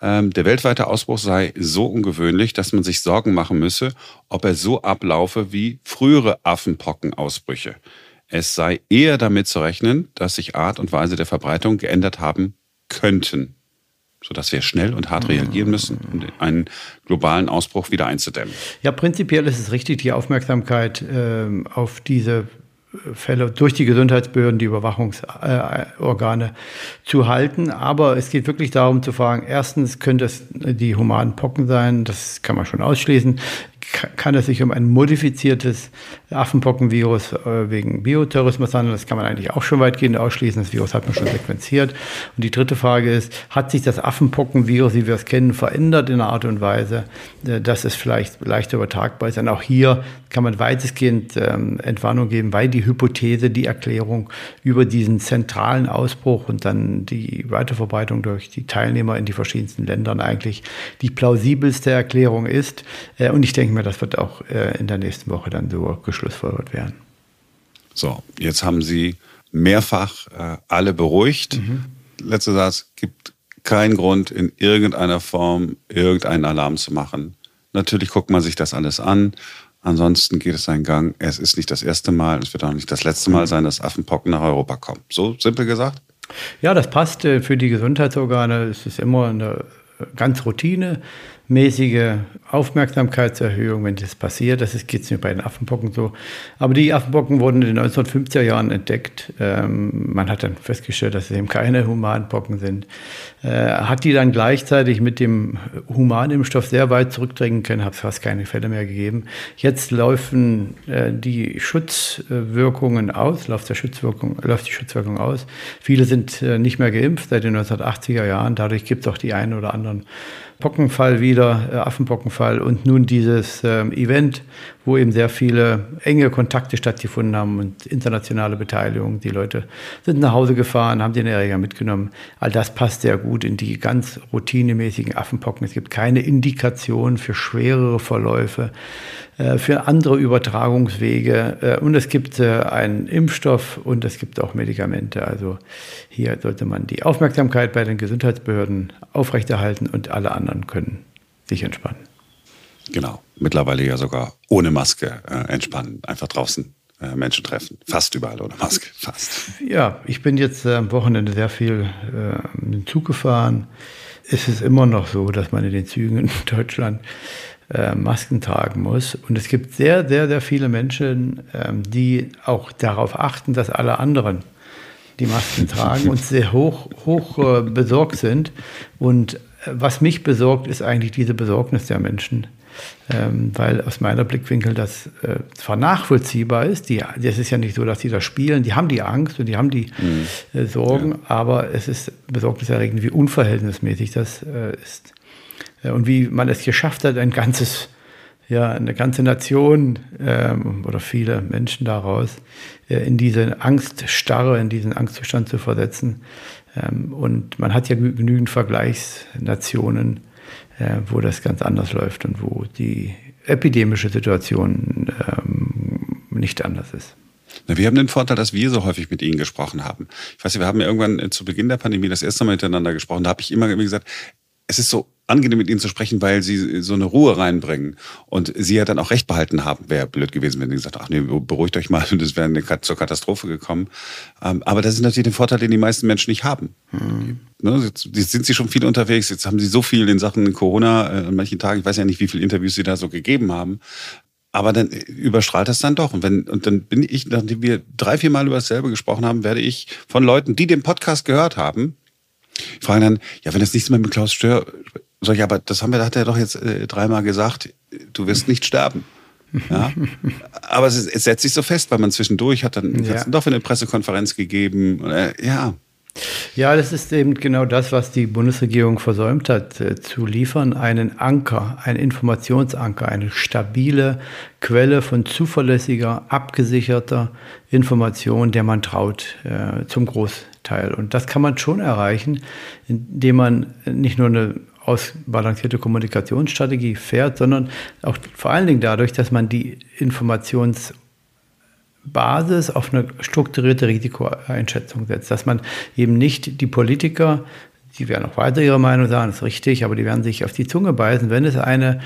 ähm, 0.00 0.30
der 0.30 0.44
weltweite 0.44 0.86
Ausbruch 0.86 1.18
sei 1.18 1.52
so 1.58 1.86
ungewöhnlich, 1.86 2.52
dass 2.52 2.72
man 2.72 2.84
sich 2.84 3.00
Sorgen 3.00 3.34
machen 3.34 3.58
müsse, 3.58 3.94
ob 4.28 4.44
er 4.44 4.54
so 4.54 4.82
ablaufe 4.82 5.52
wie 5.52 5.80
frühere 5.82 6.38
Affenpockenausbrüche. 6.44 7.74
Es 8.28 8.54
sei 8.54 8.80
eher 8.88 9.18
damit 9.18 9.48
zu 9.48 9.60
rechnen, 9.60 10.10
dass 10.14 10.36
sich 10.36 10.54
Art 10.54 10.78
und 10.78 10.92
Weise 10.92 11.16
der 11.16 11.26
Verbreitung 11.26 11.78
geändert 11.78 12.20
haben 12.20 12.54
könnten 12.88 13.56
sodass 14.26 14.52
wir 14.52 14.62
schnell 14.62 14.94
und 14.94 15.10
hart 15.10 15.28
reagieren 15.28 15.70
müssen, 15.70 15.98
um 16.12 16.22
einen 16.38 16.64
globalen 17.06 17.48
Ausbruch 17.48 17.90
wieder 17.90 18.06
einzudämmen. 18.06 18.54
Ja, 18.82 18.92
prinzipiell 18.92 19.46
ist 19.46 19.58
es 19.58 19.72
richtig, 19.72 19.98
die 19.98 20.12
Aufmerksamkeit 20.12 21.02
äh, 21.02 21.46
auf 21.74 22.00
diese 22.00 22.46
Fälle 23.14 23.50
durch 23.50 23.74
die 23.74 23.84
Gesundheitsbehörden, 23.84 24.58
die 24.58 24.66
Überwachungsorgane 24.66 26.44
äh, 26.44 26.50
zu 27.04 27.26
halten. 27.26 27.70
Aber 27.70 28.16
es 28.16 28.30
geht 28.30 28.46
wirklich 28.46 28.70
darum 28.70 29.02
zu 29.02 29.12
fragen, 29.12 29.44
erstens 29.46 29.98
könnte 29.98 30.24
es 30.24 30.44
die 30.50 30.94
humanen 30.94 31.34
Pocken 31.36 31.66
sein, 31.66 32.04
das 32.04 32.42
kann 32.42 32.56
man 32.56 32.66
schon 32.66 32.82
ausschließen 32.82 33.40
kann 34.16 34.34
es 34.34 34.46
sich 34.46 34.62
um 34.62 34.70
ein 34.70 34.88
modifiziertes 34.88 35.90
Affenpockenvirus 36.30 37.32
äh, 37.32 37.70
wegen 37.70 38.02
Bioterrorismus 38.02 38.74
handeln. 38.74 38.94
Das 38.94 39.06
kann 39.06 39.16
man 39.16 39.26
eigentlich 39.26 39.50
auch 39.50 39.62
schon 39.62 39.80
weitgehend 39.80 40.16
ausschließen. 40.16 40.62
Das 40.62 40.72
Virus 40.72 40.94
hat 40.94 41.04
man 41.06 41.14
schon 41.14 41.26
sequenziert. 41.26 41.92
Und 42.36 42.44
die 42.44 42.50
dritte 42.50 42.76
Frage 42.76 43.12
ist, 43.12 43.32
hat 43.50 43.70
sich 43.70 43.82
das 43.82 43.98
Affenpockenvirus, 43.98 44.94
wie 44.94 45.06
wir 45.06 45.14
es 45.14 45.24
kennen, 45.24 45.54
verändert 45.54 46.08
in 46.08 46.20
einer 46.20 46.30
Art 46.30 46.44
und 46.44 46.60
Weise, 46.60 47.04
äh, 47.46 47.60
dass 47.60 47.84
es 47.84 47.94
vielleicht 47.94 48.44
leichter 48.44 48.76
übertragbar 48.76 49.28
ist? 49.28 49.38
Und 49.38 49.48
auch 49.48 49.62
hier 49.62 50.04
kann 50.30 50.42
man 50.42 50.58
weitestgehend 50.58 51.36
ähm, 51.36 51.78
Entwarnung 51.80 52.28
geben, 52.28 52.52
weil 52.52 52.68
die 52.68 52.84
Hypothese, 52.84 53.50
die 53.50 53.66
Erklärung 53.66 54.30
über 54.64 54.84
diesen 54.84 55.20
zentralen 55.20 55.88
Ausbruch 55.88 56.48
und 56.48 56.64
dann 56.64 57.06
die 57.06 57.44
Weiterverbreitung 57.48 58.22
durch 58.22 58.50
die 58.50 58.66
Teilnehmer 58.66 59.16
in 59.16 59.26
die 59.26 59.32
verschiedensten 59.32 59.86
Ländern 59.86 60.20
eigentlich 60.20 60.62
die 61.02 61.10
plausibelste 61.10 61.90
Erklärung 61.90 62.46
ist. 62.46 62.84
Äh, 63.18 63.30
und 63.30 63.44
ich 63.44 63.52
denke 63.52 63.73
mir, 63.74 63.82
das 63.82 64.00
wird 64.00 64.18
auch 64.18 64.42
äh, 64.48 64.76
in 64.78 64.86
der 64.86 64.98
nächsten 64.98 65.30
Woche 65.30 65.50
dann 65.50 65.70
so 65.70 66.00
geschlussfolgert 66.04 66.72
werden. 66.72 66.94
So, 67.94 68.22
jetzt 68.38 68.64
haben 68.64 68.82
Sie 68.82 69.16
mehrfach 69.52 70.26
äh, 70.36 70.58
alle 70.68 70.92
beruhigt. 70.92 71.58
Mhm. 71.58 71.84
Letzter 72.22 72.52
Satz, 72.52 72.92
gibt 72.96 73.32
keinen 73.62 73.96
Grund, 73.96 74.30
in 74.30 74.52
irgendeiner 74.56 75.20
Form 75.20 75.76
irgendeinen 75.88 76.44
Alarm 76.44 76.76
zu 76.76 76.92
machen. 76.92 77.34
Natürlich 77.72 78.10
guckt 78.10 78.30
man 78.30 78.40
sich 78.40 78.56
das 78.56 78.74
alles 78.74 79.00
an. 79.00 79.32
Ansonsten 79.80 80.38
geht 80.38 80.54
es 80.54 80.64
seinen 80.64 80.84
Gang. 80.84 81.14
Es 81.18 81.38
ist 81.38 81.56
nicht 81.56 81.70
das 81.70 81.82
erste 81.82 82.12
Mal, 82.12 82.40
es 82.40 82.52
wird 82.52 82.64
auch 82.64 82.72
nicht 82.72 82.90
das 82.90 83.04
letzte 83.04 83.30
Mal 83.30 83.46
sein, 83.46 83.64
dass 83.64 83.80
Affenpocken 83.80 84.30
nach 84.30 84.40
Europa 84.40 84.76
kommen. 84.76 85.00
So 85.10 85.36
simpel 85.38 85.66
gesagt? 85.66 86.02
Ja, 86.62 86.74
das 86.74 86.88
passt. 86.88 87.24
Äh, 87.24 87.40
für 87.40 87.56
die 87.56 87.68
Gesundheitsorgane 87.68 88.64
Es 88.64 88.86
ist 88.86 88.98
immer 88.98 89.28
eine 89.28 89.64
ganz 90.16 90.44
Routine 90.44 91.02
mäßige 91.46 92.14
Aufmerksamkeitserhöhung, 92.50 93.84
wenn 93.84 93.96
das 93.96 94.14
passiert. 94.14 94.60
Das 94.60 94.86
geht 94.86 95.10
mir 95.10 95.18
bei 95.18 95.28
den 95.28 95.42
Affenpocken 95.42 95.92
so. 95.92 96.12
Aber 96.58 96.72
die 96.72 96.92
Affenpocken 96.94 97.40
wurden 97.40 97.60
in 97.62 97.74
den 97.74 97.84
1950er 97.84 98.40
Jahren 98.40 98.70
entdeckt. 98.70 99.32
Ähm, 99.38 100.12
man 100.14 100.30
hat 100.30 100.42
dann 100.42 100.56
festgestellt, 100.56 101.14
dass 101.14 101.30
es 101.30 101.36
eben 101.36 101.48
keine 101.48 101.86
Humanpocken 101.86 102.58
sind. 102.58 102.86
Äh, 103.42 103.48
hat 103.48 104.04
die 104.04 104.14
dann 104.14 104.32
gleichzeitig 104.32 105.02
mit 105.02 105.20
dem 105.20 105.58
Humanimpfstoff 105.88 106.66
sehr 106.66 106.88
weit 106.88 107.12
zurückdrängen 107.12 107.62
können, 107.62 107.84
hat 107.84 107.92
es 107.92 108.00
fast 108.00 108.22
keine 108.22 108.46
Fälle 108.46 108.68
mehr 108.68 108.86
gegeben. 108.86 109.24
Jetzt 109.56 109.90
laufen 109.90 110.76
äh, 110.86 111.12
die 111.12 111.60
Schutzwirkungen 111.60 113.10
aus, 113.10 113.48
läuft, 113.48 113.68
der 113.68 113.74
Schutzwirkung, 113.74 114.38
läuft 114.42 114.66
die 114.68 114.72
Schutzwirkung 114.72 115.18
aus. 115.18 115.46
Viele 115.80 116.06
sind 116.06 116.40
äh, 116.40 116.58
nicht 116.58 116.78
mehr 116.78 116.90
geimpft 116.90 117.28
seit 117.28 117.44
den 117.44 117.56
1980er 117.56 118.24
Jahren. 118.26 118.54
Dadurch 118.54 118.86
gibt 118.86 119.06
es 119.06 119.12
auch 119.12 119.18
die 119.18 119.34
einen 119.34 119.52
oder 119.52 119.74
anderen 119.74 120.06
Pockenfall 120.60 121.20
wieder, 121.20 121.68
äh, 121.72 121.76
Affenpockenfall 121.76 122.60
und 122.60 122.86
nun 122.86 123.06
dieses 123.06 123.64
äh, 123.64 123.80
Event, 123.80 124.42
wo 124.84 124.96
eben 124.98 125.12
sehr 125.12 125.28
viele 125.28 125.86
enge 126.02 126.30
Kontakte 126.30 126.76
stattgefunden 126.76 127.34
haben 127.36 127.58
und 127.58 127.86
internationale 127.86 128.56
Beteiligung. 128.56 129.20
Die 129.20 129.30
Leute 129.30 129.64
sind 130.04 130.20
nach 130.20 130.32
Hause 130.32 130.54
gefahren, 130.54 131.02
haben 131.02 131.14
den 131.14 131.26
Erreger 131.26 131.58
mitgenommen. 131.58 132.10
All 132.38 132.50
das 132.50 132.74
passt 132.74 133.02
sehr 133.02 133.16
gut 133.16 133.44
in 133.44 133.56
die 133.56 133.78
ganz 133.78 134.20
routinemäßigen 134.32 135.16
Affenpocken. 135.16 135.66
Es 135.66 135.72
gibt 135.72 135.90
keine 135.90 136.20
Indikation 136.20 137.16
für 137.16 137.34
schwerere 137.34 137.98
Verläufe, 137.98 138.70
äh, 139.38 139.58
für 139.58 139.88
andere 139.88 140.16
Übertragungswege 140.16 141.58
äh, 141.60 141.80
und 141.80 141.94
es 141.94 142.08
gibt 142.08 142.38
äh, 142.38 142.60
einen 142.60 143.06
Impfstoff 143.06 143.78
und 143.82 144.04
es 144.04 144.18
gibt 144.18 144.40
auch 144.40 144.54
Medikamente. 144.54 145.26
Also 145.26 145.58
hier 146.08 146.38
sollte 146.40 146.66
man 146.66 146.86
die 146.86 147.02
Aufmerksamkeit 147.02 147.72
bei 147.72 147.84
den 147.84 147.96
Gesundheitsbehörden 147.96 148.92
aufrechterhalten 149.12 149.86
und 149.86 150.10
alle 150.10 150.32
anderen 150.32 150.66
können 150.66 151.04
sich 151.46 151.62
entspannen. 151.62 151.98
Genau, 152.92 153.22
mittlerweile 153.36 153.84
ja 153.84 153.96
sogar 153.96 154.34
ohne 154.48 154.70
Maske 154.70 155.22
äh, 155.28 155.52
entspannen, 155.52 156.00
einfach 156.06 156.28
draußen 156.28 156.74
äh, 157.00 157.16
Menschen 157.16 157.44
treffen. 157.44 157.78
Fast 157.86 158.14
überall 158.14 158.40
ohne 158.40 158.54
Maske, 158.56 158.86
fast. 158.94 159.52
Ja, 159.66 160.00
ich 160.06 160.22
bin 160.22 160.36
jetzt 160.36 160.64
äh, 160.64 160.74
am 160.74 160.92
Wochenende 160.92 161.32
sehr 161.32 161.48
viel 161.48 161.88
äh, 162.08 162.66
dem 162.66 162.86
Zug 162.86 163.04
gefahren. 163.04 163.66
Es 164.28 164.48
ist 164.48 164.62
immer 164.62 164.86
noch 164.86 165.06
so, 165.06 165.26
dass 165.30 165.52
man 165.52 165.64
in 165.64 165.72
den 165.72 165.86
Zügen 165.86 166.18
in 166.18 166.30
Deutschland 166.46 167.00
äh, 167.70 167.94
Masken 167.94 168.40
tragen 168.40 168.82
muss. 168.82 169.14
Und 169.14 169.36
es 169.38 169.48
gibt 169.48 169.74
sehr, 169.74 170.08
sehr, 170.08 170.28
sehr 170.28 170.40
viele 170.40 170.68
Menschen, 170.68 171.42
ähm, 171.52 171.82
die 171.82 172.30
auch 172.44 172.72
darauf 172.72 173.18
achten, 173.18 173.54
dass 173.54 173.70
alle 173.70 173.98
anderen 173.98 174.40
die 175.20 175.26
Masken 175.26 175.68
tragen 175.68 176.08
und 176.08 176.18
sehr 176.18 176.52
hoch, 176.52 176.90
hoch 177.06 177.38
äh, 177.38 177.62
besorgt 177.62 178.16
sind. 178.16 178.52
Und 178.98 179.40
was 179.66 180.00
mich 180.00 180.22
besorgt, 180.22 180.66
ist 180.66 180.82
eigentlich 180.82 181.12
diese 181.12 181.34
Besorgnis 181.34 181.86
der 181.86 181.98
Menschen 181.98 182.46
ähm, 183.12 183.50
weil 183.54 183.80
aus 183.82 184.00
meiner 184.00 184.24
Blickwinkel 184.24 184.74
das 184.74 185.08
äh, 185.22 185.36
zwar 185.54 185.76
nachvollziehbar 185.76 186.66
ist, 186.66 186.88
die, 186.88 187.02
das 187.16 187.38
ist 187.38 187.50
ja 187.50 187.58
nicht 187.58 187.74
so, 187.74 187.84
dass 187.84 187.98
die 187.98 188.08
da 188.08 188.20
spielen, 188.20 188.62
die 188.62 188.74
haben 188.74 188.88
die 188.88 189.02
Angst 189.02 189.38
und 189.38 189.46
die 189.46 189.56
haben 189.56 189.70
die 189.70 189.90
mhm. 189.98 190.26
äh, 190.58 190.66
Sorgen, 190.66 191.10
ja. 191.10 191.18
aber 191.28 191.74
es 191.74 191.88
ist 191.88 192.12
besorgniserregend, 192.26 193.02
wie 193.02 193.10
unverhältnismäßig 193.10 194.12
das 194.12 194.42
äh, 194.42 194.74
ist. 194.82 195.14
Äh, 195.82 195.90
und 195.90 196.06
wie 196.06 196.28
man 196.28 196.48
es 196.48 196.64
geschafft 196.64 197.04
hat, 197.04 197.18
ein 197.18 197.30
ganzes, 197.30 197.88
ja, 198.48 198.72
eine 198.72 198.94
ganze 198.94 199.22
Nation 199.22 199.98
ähm, 200.18 200.84
oder 200.86 201.00
viele 201.00 201.40
Menschen 201.42 201.84
daraus 201.84 202.36
äh, 202.88 203.06
in 203.06 203.16
diese 203.16 203.60
Angststarre, 203.60 204.60
in 204.60 204.68
diesen 204.68 204.92
Angstzustand 204.92 205.48
zu 205.48 205.58
versetzen. 205.58 206.22
Ähm, 206.76 207.12
und 207.12 207.58
man 207.58 207.74
hat 207.74 207.88
ja 207.88 207.96
genügend 207.96 208.50
Vergleichsnationen, 208.50 210.20
äh, 210.78 210.98
wo 211.06 211.20
das 211.20 211.42
ganz 211.42 211.62
anders 211.62 211.92
läuft 211.92 212.24
und 212.24 212.42
wo 212.42 212.64
die 212.64 213.14
epidemische 213.46 214.08
Situation 214.08 215.12
ähm, 215.26 216.26
nicht 216.30 216.64
anders 216.64 216.92
ist. 216.92 217.16
Na, 217.66 217.76
wir 217.76 217.86
haben 217.86 217.94
den 217.94 218.08
Vorteil, 218.08 218.36
dass 218.36 218.52
wir 218.52 218.70
so 218.70 218.84
häufig 218.84 219.10
mit 219.10 219.22
Ihnen 219.22 219.38
gesprochen 219.38 219.84
haben. 219.84 220.08
Ich 220.38 220.44
weiß 220.44 220.54
nicht, 220.54 220.60
wir 220.60 220.66
haben 220.66 220.80
ja 220.80 220.86
irgendwann 220.86 221.18
äh, 221.18 221.30
zu 221.30 221.44
Beginn 221.44 221.68
der 221.68 221.76
Pandemie 221.76 222.08
das 222.08 222.22
erste 222.22 222.44
Mal 222.44 222.52
miteinander 222.52 222.92
gesprochen. 222.92 223.24
Da 223.24 223.30
habe 223.30 223.40
ich 223.40 223.52
immer 223.52 223.74
gesagt, 223.76 224.08
es 224.66 224.78
ist 224.78 224.90
so 224.90 225.08
angenehm 225.26 225.58
mit 225.58 225.70
ihnen 225.70 225.80
zu 225.80 225.88
sprechen, 225.88 226.20
weil 226.20 226.42
sie 226.42 226.82
so 226.82 226.94
eine 226.94 227.04
Ruhe 227.04 227.36
reinbringen. 227.36 227.96
Und 228.26 228.52
sie 228.56 228.74
ja 228.74 228.84
dann 228.84 228.98
auch 228.98 229.10
recht 229.10 229.26
behalten 229.26 229.64
haben. 229.64 229.88
Wäre 229.88 230.06
blöd 230.06 230.32
gewesen, 230.32 230.60
wenn 230.60 230.68
sie 230.68 230.76
gesagt 230.76 230.98
ach 231.00 231.08
nee, 231.08 231.20
beruhigt 231.20 231.76
euch 231.76 231.90
mal 231.90 232.04
und 232.12 232.20
es 232.20 232.36
wäre 232.36 232.80
zur 232.80 232.96
Katastrophe 232.96 233.46
gekommen. 233.46 233.88
Ähm, 234.42 234.62
aber 234.64 234.82
das 234.82 234.94
ist 234.94 235.00
natürlich 235.00 235.24
der 235.24 235.32
Vorteil, 235.32 235.58
den 235.58 235.70
die 235.70 235.78
meisten 235.78 236.06
Menschen 236.06 236.30
nicht 236.30 236.44
haben. 236.44 236.74
Mhm. 236.92 237.40
Jetzt 237.82 238.08
sind 238.12 238.44
sie 238.44 238.52
schon 238.52 238.68
viel 238.68 238.84
unterwegs, 238.84 239.30
jetzt 239.30 239.46
haben 239.46 239.58
sie 239.58 239.66
so 239.66 239.80
viel 239.80 240.08
in 240.08 240.18
Sachen 240.18 240.52
Corona 240.52 241.06
äh, 241.06 241.26
an 241.26 241.34
manchen 241.34 241.58
Tagen, 241.58 241.80
ich 241.80 241.86
weiß 241.86 241.96
ja 241.96 242.04
nicht, 242.04 242.20
wie 242.20 242.28
viele 242.28 242.42
Interviews 242.42 242.74
sie 242.74 242.82
da 242.82 242.96
so 242.96 243.08
gegeben 243.08 243.52
haben. 243.52 243.80
aber 244.52 244.74
dann 244.74 244.88
überstrahlt 244.88 245.68
das 245.68 245.78
dann 245.78 245.94
doch. 245.94 246.12
Und, 246.12 246.22
wenn, 246.22 246.42
und 246.42 246.66
dann 246.66 246.82
bin 246.82 247.02
ich, 247.02 247.26
nachdem 247.26 247.62
wir 247.62 247.82
drei, 247.96 248.18
vier 248.18 248.30
Mal 248.30 248.46
über 248.46 248.56
dasselbe 248.56 248.90
gesprochen 248.90 249.24
haben, 249.24 249.42
werde 249.44 249.60
ich 249.60 249.88
von 250.06 250.22
Leuten, 250.22 250.54
die 250.54 250.66
den 250.66 250.82
Podcast 250.82 251.24
gehört 251.24 251.56
haben, 251.56 251.96
fragen 252.80 253.00
dann, 253.00 253.18
ja, 253.44 253.52
wenn 253.52 253.60
das 253.60 253.74
nichts 253.74 253.90
mehr 253.90 253.98
mit 253.98 254.10
Klaus 254.10 254.32
Stör, 254.32 254.66
sag 255.20 255.36
ich, 255.36 255.42
aber 255.42 255.58
das 255.58 255.82
haben 255.82 255.92
wir, 255.92 256.04
hat 256.04 256.16
er 256.16 256.24
doch 256.24 256.38
jetzt 256.38 256.56
äh, 256.56 256.86
dreimal 256.86 257.22
gesagt, 257.22 257.72
du 258.12 258.26
wirst 258.26 258.48
nicht 258.48 258.64
sterben. 258.64 259.04
Ja? 259.70 259.92
Aber 260.62 260.88
es, 260.88 261.06
es, 261.06 261.24
setzt 261.24 261.42
sich 261.42 261.52
so 261.52 261.62
fest, 261.62 261.90
weil 261.92 261.98
man 261.98 262.10
zwischendurch 262.10 262.64
hat 262.64 262.76
dann 262.76 263.04
ja. 263.04 263.22
doch 263.24 263.46
eine 263.46 263.60
Pressekonferenz 263.60 264.34
gegeben. 264.34 265.04
Äh, 265.08 265.32
ja, 265.44 265.74
ja, 266.54 266.76
das 266.76 266.92
ist 266.92 267.12
eben 267.12 267.34
genau 267.34 267.64
das, 267.64 267.90
was 267.90 268.12
die 268.12 268.26
Bundesregierung 268.28 269.00
versäumt 269.00 269.48
hat, 269.48 269.80
äh, 269.80 269.96
zu 269.96 270.26
liefern, 270.26 270.72
einen 270.72 271.18
Anker, 271.18 271.78
einen 271.82 271.98
Informationsanker, 271.98 273.08
eine 273.08 273.30
stabile 273.30 274.20
Quelle 274.60 275.02
von 275.02 275.26
zuverlässiger, 275.26 276.24
abgesicherter 276.28 277.32
Information, 277.70 278.52
der 278.52 278.62
man 278.62 278.82
traut, 278.82 279.36
äh, 279.42 279.86
zum 279.86 280.06
Großteil. 280.64 280.94
Und 280.94 281.14
das 281.14 281.26
kann 281.26 281.42
man 281.42 281.58
schon 281.58 281.80
erreichen, 281.80 282.40
indem 282.88 283.36
man 283.36 283.66
nicht 283.84 284.18
nur 284.18 284.28
eine 284.28 284.54
ausbalancierte 284.84 285.78
Kommunikationsstrategie 285.78 286.94
fährt, 286.94 287.38
sondern 287.38 287.70
auch 288.02 288.18
vor 288.34 288.50
allen 288.50 288.66
Dingen 288.66 288.80
dadurch, 288.80 289.12
dass 289.12 289.30
man 289.30 289.48
die 289.48 289.78
Informations- 289.98 290.94
Basis 292.06 292.68
auf 292.68 292.92
eine 292.92 293.06
strukturierte 293.20 293.88
Risikoeinschätzung 293.88 295.06
setzt, 295.06 295.30
dass 295.30 295.46
man 295.46 295.62
eben 295.96 296.18
nicht 296.18 296.60
die 296.60 296.66
Politiker, 296.66 297.46
die 297.98 298.10
werden 298.10 298.26
auch 298.26 298.36
weiter 298.36 298.60
ihre 298.60 298.78
Meinung 298.78 299.08
sagen, 299.08 299.30
ist 299.30 299.42
richtig, 299.42 299.86
aber 299.86 299.96
die 299.96 300.04
werden 300.04 300.22
sich 300.22 300.44
auf 300.44 300.52
die 300.52 300.66
Zunge 300.66 300.92
beißen, 300.92 301.30
wenn 301.30 301.46
es 301.46 301.56
eine 301.56 302.00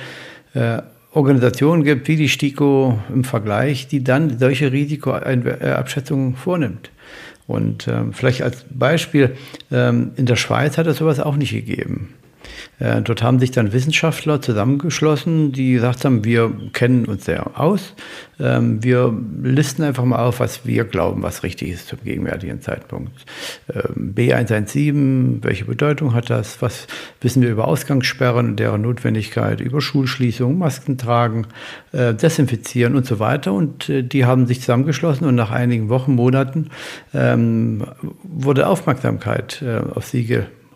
äh, 0.55 0.83
Organisation 1.11 1.83
gibt, 1.83 2.07
wie 2.07 2.15
die 2.15 2.29
STIKO 2.29 2.97
im 3.13 3.25
Vergleich, 3.25 3.89
die 3.89 4.05
dann 4.05 4.39
solche 4.39 4.71
Risikoabschätzungen 4.71 6.37
vornimmt. 6.37 6.93
Und 7.47 7.89
ähm, 7.89 8.13
vielleicht 8.13 8.43
als 8.43 8.65
Beispiel, 8.71 9.37
ähm, 9.73 10.13
in 10.17 10.27
der 10.27 10.37
Schweiz 10.37 10.77
hat 10.77 10.87
es 10.87 10.99
sowas 10.99 11.19
auch 11.19 11.37
nicht 11.37 11.53
gegeben. 11.53 12.15
Äh, 12.79 13.03
dort 13.03 13.23
haben 13.23 13.39
sich 13.39 13.51
dann 13.51 13.73
Wissenschaftler 13.73 14.41
zusammengeschlossen, 14.41 15.53
die 15.53 15.73
gesagt 15.73 16.05
haben, 16.05 16.25
wir 16.25 16.53
kennen 16.73 17.07
uns 17.07 17.25
sehr 17.25 17.59
aus. 17.59 17.95
Ähm, 18.41 18.83
wir 18.83 19.13
listen 19.43 19.83
einfach 19.83 20.05
mal 20.05 20.25
auf, 20.25 20.41
was 20.41 20.65
wir 20.65 20.85
glauben, 20.85 21.23
was 21.23 21.43
richtig 21.43 21.71
ist 21.71 21.89
zum 21.89 21.99
gegenwärtigen 22.05 22.61
Zeitpunkt. 22.61 23.25
Ähm, 23.73 24.15
B117, 24.15 25.43
welche 25.43 25.65
Bedeutung 25.65 26.15
hat 26.15 26.31
das? 26.31 26.63
Was 26.63 26.87
wissen 27.21 27.43
wir 27.43 27.51
über 27.51 27.67
Ausgangssperren 27.67 28.51
und 28.51 28.57
deren 28.57 28.83
Notwendigkeit, 28.83 29.61
über 29.61 29.81
Schulschließungen, 29.81 30.57
Masken 30.57 30.99
tragen, 30.99 31.47
äh, 31.93 32.15
desinfizieren 32.15 32.95
und 32.95 33.07
so 33.07 33.19
weiter. 33.19 33.53
Und 33.53 33.89
äh, 33.89 34.03
die 34.03 34.25
haben 34.25 34.47
sich 34.47 34.61
zusammengeschlossen 34.61 35.27
und 35.27 35.35
nach 35.35 35.51
einigen 35.51 35.89
Wochen, 35.89 36.15
Monaten 36.15 36.71
ähm, 37.13 37.85
wurde 38.23 38.67
Aufmerksamkeit 38.67 39.65
auf 39.95 40.07
sie 40.07 40.25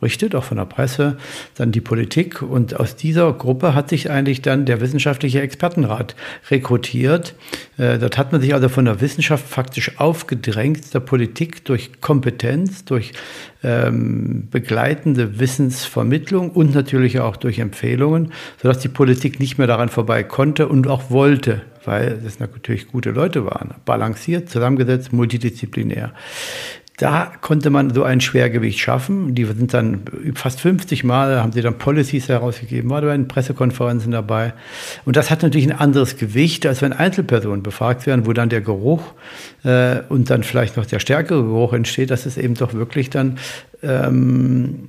berichtet, 0.02 0.34
auch 0.34 0.44
von 0.44 0.58
der 0.58 0.66
Presse, 0.66 1.16
dann 1.54 1.72
die 1.72 1.80
Politik. 1.80 2.42
Und 2.42 2.78
aus 2.78 2.96
dieser 2.96 3.32
Gruppe 3.32 3.74
hat 3.74 3.88
sich 3.88 4.10
eigentlich 4.10 4.42
dann 4.42 4.66
der 4.66 4.80
wissenschaftliche 4.80 5.40
Expertenrat 5.40 6.14
rekrutiert. 6.50 7.34
Äh, 7.78 7.98
dort 7.98 8.18
hat 8.18 8.32
man 8.32 8.40
sich 8.40 8.52
also 8.52 8.68
von 8.68 8.84
der 8.84 9.00
Wissenschaft 9.00 9.46
faktisch 9.46 9.98
aufgedrängt, 9.98 10.92
der 10.92 11.00
Politik 11.00 11.64
durch 11.64 12.00
Kompetenz, 12.00 12.84
durch 12.84 13.12
ähm, 13.62 14.48
begleitende 14.50 15.38
Wissensvermittlung 15.38 16.50
und 16.50 16.74
natürlich 16.74 17.20
auch 17.20 17.36
durch 17.36 17.60
Empfehlungen, 17.60 18.32
sodass 18.60 18.80
die 18.80 18.88
Politik 18.88 19.38
nicht 19.38 19.56
mehr 19.56 19.68
daran 19.68 19.88
vorbei 19.88 20.24
konnte 20.24 20.66
und 20.66 20.88
auch 20.88 21.10
wollte, 21.10 21.62
weil 21.84 22.20
es 22.26 22.40
natürlich 22.40 22.88
gute 22.88 23.10
Leute 23.10 23.44
waren, 23.44 23.74
balanciert, 23.84 24.48
zusammengesetzt, 24.48 25.12
multidisziplinär. 25.12 26.12
Da 27.02 27.32
konnte 27.40 27.68
man 27.70 27.92
so 27.92 28.04
ein 28.04 28.20
Schwergewicht 28.20 28.78
schaffen. 28.78 29.34
Die 29.34 29.44
sind 29.44 29.74
dann 29.74 30.02
fast 30.36 30.60
50 30.60 31.02
Mal, 31.02 31.42
haben 31.42 31.50
sie 31.50 31.60
dann 31.60 31.76
Policies 31.76 32.28
herausgegeben, 32.28 32.90
war 32.90 33.02
bei 33.02 33.16
den 33.16 33.26
Pressekonferenzen 33.26 34.12
dabei. 34.12 34.54
Und 35.04 35.16
das 35.16 35.28
hat 35.28 35.42
natürlich 35.42 35.66
ein 35.66 35.76
anderes 35.76 36.16
Gewicht, 36.16 36.64
als 36.64 36.80
wenn 36.80 36.92
Einzelpersonen 36.92 37.64
befragt 37.64 38.06
werden, 38.06 38.24
wo 38.24 38.32
dann 38.32 38.50
der 38.50 38.60
Geruch 38.60 39.02
äh, 39.64 39.96
und 40.10 40.30
dann 40.30 40.44
vielleicht 40.44 40.76
noch 40.76 40.86
der 40.86 41.00
stärkere 41.00 41.42
Geruch 41.42 41.72
entsteht. 41.72 42.12
Das 42.12 42.24
ist 42.24 42.38
eben 42.38 42.54
doch 42.54 42.72
wirklich 42.72 43.10
dann 43.10 43.38
ähm, 43.82 44.86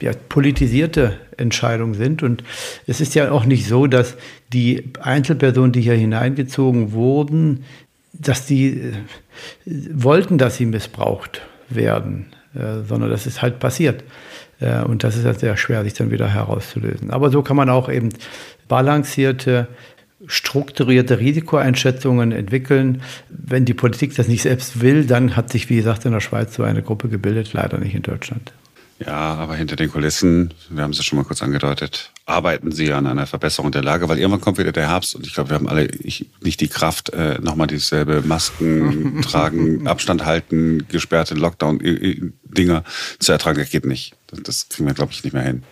ja, 0.00 0.10
politisierte 0.28 1.20
Entscheidungen 1.36 1.94
sind. 1.94 2.24
Und 2.24 2.42
es 2.88 3.00
ist 3.00 3.14
ja 3.14 3.30
auch 3.30 3.44
nicht 3.44 3.68
so, 3.68 3.86
dass 3.86 4.16
die 4.52 4.92
Einzelpersonen, 5.00 5.70
die 5.70 5.82
hier 5.82 5.94
hineingezogen 5.94 6.90
wurden, 6.90 7.62
dass 8.18 8.46
die 8.46 8.68
äh, 8.68 8.92
wollten, 9.64 10.38
dass 10.38 10.56
sie 10.56 10.66
missbraucht 10.66 11.42
werden, 11.68 12.26
äh, 12.54 12.82
sondern 12.86 13.10
das 13.10 13.26
ist 13.26 13.42
halt 13.42 13.58
passiert. 13.58 14.04
Äh, 14.60 14.82
und 14.82 15.04
das 15.04 15.16
ist 15.16 15.24
halt 15.24 15.40
sehr 15.40 15.56
schwer, 15.56 15.84
sich 15.84 15.94
dann 15.94 16.10
wieder 16.10 16.28
herauszulösen. 16.28 17.10
Aber 17.10 17.30
so 17.30 17.42
kann 17.42 17.56
man 17.56 17.70
auch 17.70 17.88
eben 17.88 18.10
balancierte, 18.68 19.68
strukturierte 20.26 21.18
Risikoeinschätzungen 21.18 22.32
entwickeln. 22.32 23.02
Wenn 23.28 23.64
die 23.64 23.74
Politik 23.74 24.14
das 24.14 24.28
nicht 24.28 24.42
selbst 24.42 24.80
will, 24.80 25.04
dann 25.06 25.36
hat 25.36 25.50
sich, 25.50 25.68
wie 25.68 25.76
gesagt, 25.76 26.04
in 26.04 26.12
der 26.12 26.20
Schweiz 26.20 26.54
so 26.54 26.62
eine 26.62 26.82
Gruppe 26.82 27.08
gebildet, 27.08 27.52
leider 27.52 27.78
nicht 27.78 27.94
in 27.94 28.02
Deutschland. 28.02 28.52
Ja, 28.98 29.34
aber 29.34 29.56
hinter 29.56 29.76
den 29.76 29.90
Kulissen, 29.90 30.54
wir 30.70 30.82
haben 30.82 30.92
es 30.92 30.98
ja 30.98 31.04
schon 31.04 31.18
mal 31.18 31.24
kurz 31.24 31.42
angedeutet, 31.42 32.12
arbeiten 32.26 32.72
Sie 32.72 32.92
an 32.92 33.06
einer 33.06 33.26
Verbesserung 33.26 33.70
der 33.70 33.84
Lage, 33.84 34.08
weil 34.08 34.18
irgendwann 34.18 34.40
kommt 34.40 34.58
wieder 34.58 34.72
der 34.72 34.88
Herbst 34.88 35.14
und 35.14 35.24
ich 35.24 35.32
glaube, 35.32 35.50
wir 35.50 35.54
haben 35.54 35.68
alle 35.68 35.88
nicht 36.42 36.60
die 36.60 36.68
Kraft, 36.68 37.10
äh, 37.10 37.38
nochmal 37.40 37.68
dieselbe 37.68 38.20
Masken 38.22 39.22
tragen, 39.28 39.86
Abstand 39.86 40.26
halten, 40.26 40.86
gesperrte 40.88 41.34
Lockdown-Dinger 41.34 42.82
zu 43.20 43.32
ertragen. 43.32 43.58
Das 43.60 43.70
geht 43.70 43.86
nicht. 43.86 44.16
Das 44.42 44.68
kriegen 44.68 44.88
wir, 44.88 44.94
glaube 44.94 45.12
ich, 45.12 45.22
nicht 45.22 45.32
mehr 45.32 45.44
hin. 45.44 45.62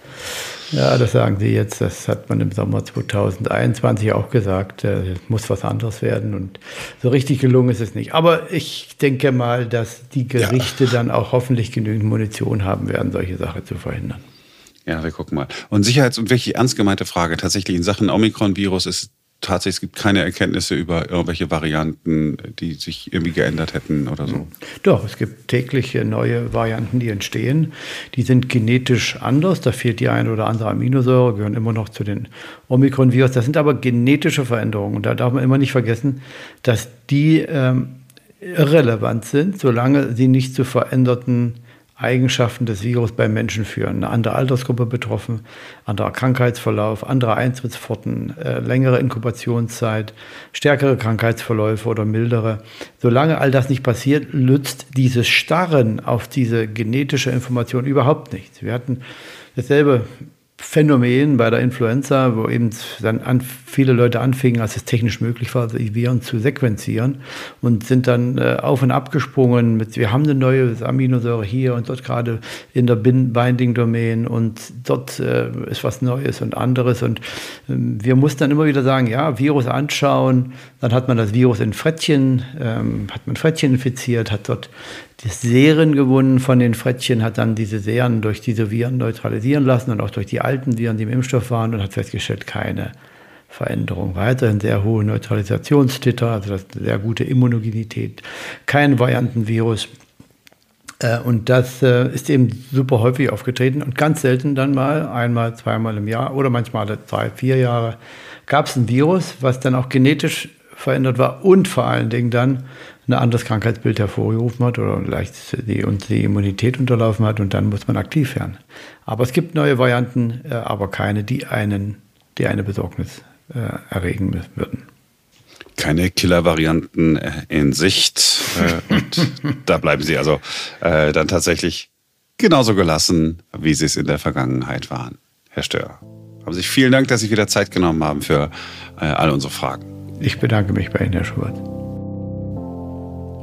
Ja, 0.70 0.96
das 0.96 1.10
sagen 1.10 1.38
Sie 1.40 1.52
jetzt. 1.52 1.80
Das 1.80 2.06
hat 2.06 2.28
man 2.28 2.40
im 2.40 2.52
Sommer 2.52 2.84
2021 2.84 4.12
auch 4.12 4.30
gesagt. 4.30 4.84
Äh, 4.84 5.12
es 5.12 5.18
muss 5.28 5.50
was 5.50 5.64
anderes 5.64 6.02
werden. 6.02 6.34
Und 6.34 6.60
so 7.02 7.08
richtig 7.08 7.40
gelungen 7.40 7.70
ist 7.70 7.80
es 7.80 7.96
nicht. 7.96 8.14
Aber 8.14 8.52
ich 8.52 8.96
denke 9.02 9.32
mal, 9.32 9.66
dass 9.66 10.08
die 10.08 10.28
Gerichte 10.28 10.84
ja. 10.84 10.90
dann 10.90 11.10
auch 11.10 11.32
hoffentlich 11.32 11.72
genügend 11.72 12.04
Munition 12.04 12.64
haben 12.64 12.88
werden, 12.88 13.10
solche 13.10 13.36
Sachen 13.36 13.66
zu 13.66 13.74
verhindern. 13.74 14.20
Ja, 14.86 15.02
wir 15.02 15.10
gucken 15.10 15.36
mal. 15.36 15.48
Und 15.70 15.84
Sicherheits- 15.84 16.18
und 16.18 16.30
wirklich 16.30 16.56
ernst 16.56 16.76
gemeinte 16.76 17.04
Frage. 17.04 17.36
Tatsächlich 17.36 17.76
in 17.76 17.82
Sachen 17.82 18.10
Omikron-Virus 18.10 18.86
ist 18.86 19.10
tatsächlich, 19.40 19.76
es 19.76 19.80
gibt 19.80 19.96
keine 19.96 20.22
Erkenntnisse 20.22 20.74
über 20.74 21.10
irgendwelche 21.10 21.50
Varianten, 21.50 22.36
die 22.58 22.74
sich 22.74 23.12
irgendwie 23.12 23.32
geändert 23.32 23.74
hätten 23.74 24.08
oder 24.08 24.26
so. 24.26 24.46
Doch, 24.82 25.04
es 25.04 25.16
gibt 25.16 25.48
täglich 25.48 25.94
neue 25.94 26.52
Varianten, 26.52 26.98
die 26.98 27.08
entstehen. 27.08 27.72
Die 28.14 28.22
sind 28.22 28.48
genetisch 28.48 29.16
anders. 29.20 29.60
Da 29.60 29.72
fehlt 29.72 30.00
die 30.00 30.08
eine 30.08 30.32
oder 30.32 30.46
andere 30.46 30.68
Aminosäure, 30.68 31.34
gehören 31.34 31.54
immer 31.54 31.72
noch 31.72 31.88
zu 31.88 32.04
den 32.04 32.28
Omikron-Virus. 32.68 33.32
Das 33.32 33.44
sind 33.44 33.56
aber 33.56 33.74
genetische 33.74 34.44
Veränderungen. 34.44 34.96
Und 34.96 35.06
da 35.06 35.14
darf 35.14 35.32
man 35.32 35.42
immer 35.42 35.58
nicht 35.58 35.72
vergessen, 35.72 36.22
dass 36.62 36.88
die 37.10 37.40
ähm, 37.40 37.96
irrelevant 38.40 39.24
sind, 39.24 39.60
solange 39.60 40.14
sie 40.14 40.28
nicht 40.28 40.54
zu 40.54 40.64
veränderten 40.64 41.54
Eigenschaften 42.04 42.66
des 42.66 42.82
Virus 42.82 43.12
beim 43.12 43.32
Menschen 43.32 43.64
führen. 43.64 43.96
Eine 43.96 44.10
andere 44.10 44.34
Altersgruppe 44.36 44.86
betroffen, 44.86 45.40
anderer 45.84 46.12
Krankheitsverlauf, 46.12 47.08
andere 47.08 47.36
Eintrittspforten, 47.36 48.36
äh, 48.38 48.60
längere 48.60 49.00
Inkubationszeit, 49.00 50.14
stärkere 50.52 50.96
Krankheitsverläufe 50.96 51.88
oder 51.88 52.04
mildere. 52.04 52.62
Solange 52.98 53.38
all 53.38 53.50
das 53.50 53.68
nicht 53.68 53.82
passiert, 53.82 54.34
nützt 54.34 54.86
dieses 54.96 55.26
Starren 55.26 56.00
auf 56.00 56.28
diese 56.28 56.68
genetische 56.68 57.30
Information 57.30 57.84
überhaupt 57.84 58.32
nichts. 58.32 58.62
Wir 58.62 58.72
hatten 58.72 59.00
dasselbe 59.56 60.02
Phänomen 60.56 61.36
bei 61.36 61.50
der 61.50 61.58
Influenza, 61.58 62.36
wo 62.36 62.48
eben 62.48 62.70
dann 63.00 63.20
an, 63.20 63.40
viele 63.40 63.92
Leute 63.92 64.20
anfingen, 64.20 64.60
als 64.60 64.76
es 64.76 64.84
technisch 64.84 65.20
möglich 65.20 65.52
war, 65.56 65.66
die 65.66 65.96
Viren 65.96 66.22
zu 66.22 66.38
sequenzieren 66.38 67.22
und 67.60 67.84
sind 67.84 68.06
dann 68.06 68.38
äh, 68.38 68.58
auf 68.62 68.80
und 68.82 68.92
ab 68.92 69.10
gesprungen 69.10 69.76
mit, 69.76 69.96
wir 69.96 70.12
haben 70.12 70.22
eine 70.22 70.36
neue 70.36 70.76
Aminosäure 70.80 71.44
hier 71.44 71.74
und 71.74 71.88
dort 71.88 72.04
gerade 72.04 72.38
in 72.72 72.86
der 72.86 72.94
Binding-Domain 72.94 74.28
und 74.28 74.60
dort 74.84 75.18
äh, 75.18 75.50
ist 75.68 75.82
was 75.82 76.02
Neues 76.02 76.40
und 76.40 76.56
anderes. 76.56 77.02
Und 77.02 77.18
äh, 77.18 77.22
wir 77.74 78.14
mussten 78.14 78.40
dann 78.40 78.52
immer 78.52 78.66
wieder 78.66 78.84
sagen, 78.84 79.08
ja, 79.08 79.40
Virus 79.40 79.66
anschauen, 79.66 80.52
dann 80.80 80.92
hat 80.92 81.08
man 81.08 81.16
das 81.16 81.34
Virus 81.34 81.58
in 81.58 81.72
Frettchen, 81.72 82.44
ähm, 82.60 83.08
hat 83.12 83.26
man 83.26 83.34
Frettchen 83.34 83.74
infiziert, 83.74 84.30
hat 84.30 84.48
dort 84.48 84.70
die 85.24 85.30
Serien 85.30 85.94
gewonnen 85.94 86.38
von 86.38 86.58
den 86.58 86.74
Frettchen, 86.74 87.22
hat 87.22 87.38
dann 87.38 87.54
diese 87.54 87.78
Serien 87.78 88.20
durch 88.20 88.42
diese 88.42 88.70
Viren 88.70 88.98
neutralisieren 88.98 89.64
lassen 89.64 89.90
und 89.90 90.00
auch 90.00 90.10
durch 90.10 90.26
die 90.26 90.42
alten 90.42 90.76
Viren, 90.76 90.98
die 90.98 91.04
im 91.04 91.10
Impfstoff 91.10 91.50
waren 91.50 91.74
und 91.74 91.82
hat 91.82 91.94
festgestellt, 91.94 92.46
keine 92.46 92.92
Veränderung. 93.48 94.16
Weiterhin 94.16 94.60
sehr 94.60 94.84
hohe 94.84 95.02
Neutralisationstitter, 95.02 96.30
also 96.30 96.50
das 96.50 96.66
sehr 96.78 96.98
gute 96.98 97.24
Immunogenität, 97.24 98.22
kein 98.66 98.98
Variantenvirus. 98.98 99.88
Äh, 100.98 101.20
und 101.20 101.48
das 101.48 101.82
äh, 101.82 102.12
ist 102.12 102.28
eben 102.28 102.50
super 102.70 103.00
häufig 103.00 103.30
aufgetreten 103.30 103.82
und 103.82 103.96
ganz 103.96 104.20
selten 104.20 104.54
dann 104.54 104.74
mal, 104.74 105.08
einmal, 105.08 105.56
zweimal 105.56 105.96
im 105.96 106.06
Jahr 106.06 106.34
oder 106.34 106.50
manchmal 106.50 106.86
alle 106.86 106.98
drei, 107.08 107.30
vier 107.30 107.56
Jahre, 107.56 107.96
gab 108.44 108.66
es 108.66 108.76
ein 108.76 108.88
Virus, 108.88 109.36
was 109.40 109.58
dann 109.58 109.74
auch 109.74 109.88
genetisch 109.88 110.50
verändert 110.76 111.16
war 111.16 111.44
und 111.44 111.66
vor 111.66 111.84
allen 111.86 112.10
Dingen 112.10 112.30
dann 112.30 112.64
ein 113.06 113.14
anderes 113.14 113.44
Krankheitsbild 113.44 113.98
hervorgerufen 113.98 114.64
hat 114.64 114.78
oder 114.78 115.00
leicht 115.00 115.34
die, 115.66 115.84
uns 115.84 116.06
die 116.06 116.24
Immunität 116.24 116.78
unterlaufen 116.78 117.26
hat 117.26 117.40
und 117.40 117.52
dann 117.54 117.68
muss 117.68 117.86
man 117.86 117.96
aktiv 117.96 118.34
werden. 118.36 118.56
Aber 119.04 119.24
es 119.24 119.32
gibt 119.32 119.54
neue 119.54 119.78
Varianten, 119.78 120.40
äh, 120.48 120.54
aber 120.54 120.90
keine, 120.90 121.24
die 121.24 121.46
einen, 121.46 121.96
die 122.38 122.46
eine 122.46 122.64
Besorgnis 122.64 123.22
äh, 123.54 123.60
erregen 123.90 124.40
würden. 124.54 124.84
Keine 125.76 126.10
Killer-Varianten 126.10 127.16
äh, 127.16 127.32
in 127.48 127.72
Sicht. 127.72 128.40
Äh, 128.58 128.94
und 128.94 129.20
da 129.66 129.78
bleiben 129.78 130.02
Sie 130.02 130.16
also 130.16 130.40
dann 130.80 131.28
tatsächlich 131.28 131.90
genauso 132.36 132.74
gelassen, 132.74 133.42
wie 133.56 133.74
Sie 133.74 133.84
es 133.84 133.96
in 133.96 134.06
der 134.06 134.18
Vergangenheit 134.18 134.90
waren. 134.90 135.18
Herr 135.50 135.62
Stör, 135.62 135.98
haben 136.44 136.52
Sie 136.52 136.62
vielen 136.62 136.92
Dank, 136.92 137.08
dass 137.08 137.20
Sie 137.20 137.30
wieder 137.30 137.46
Zeit 137.46 137.70
genommen 137.70 138.02
haben 138.02 138.22
für 138.22 138.50
alle 138.96 139.32
unsere 139.32 139.52
Fragen. 139.52 140.16
Ich 140.20 140.40
bedanke 140.40 140.72
mich 140.72 140.90
bei 140.90 141.04
Ihnen, 141.04 141.12
Herr 141.12 141.24
Schubert. 141.24 141.83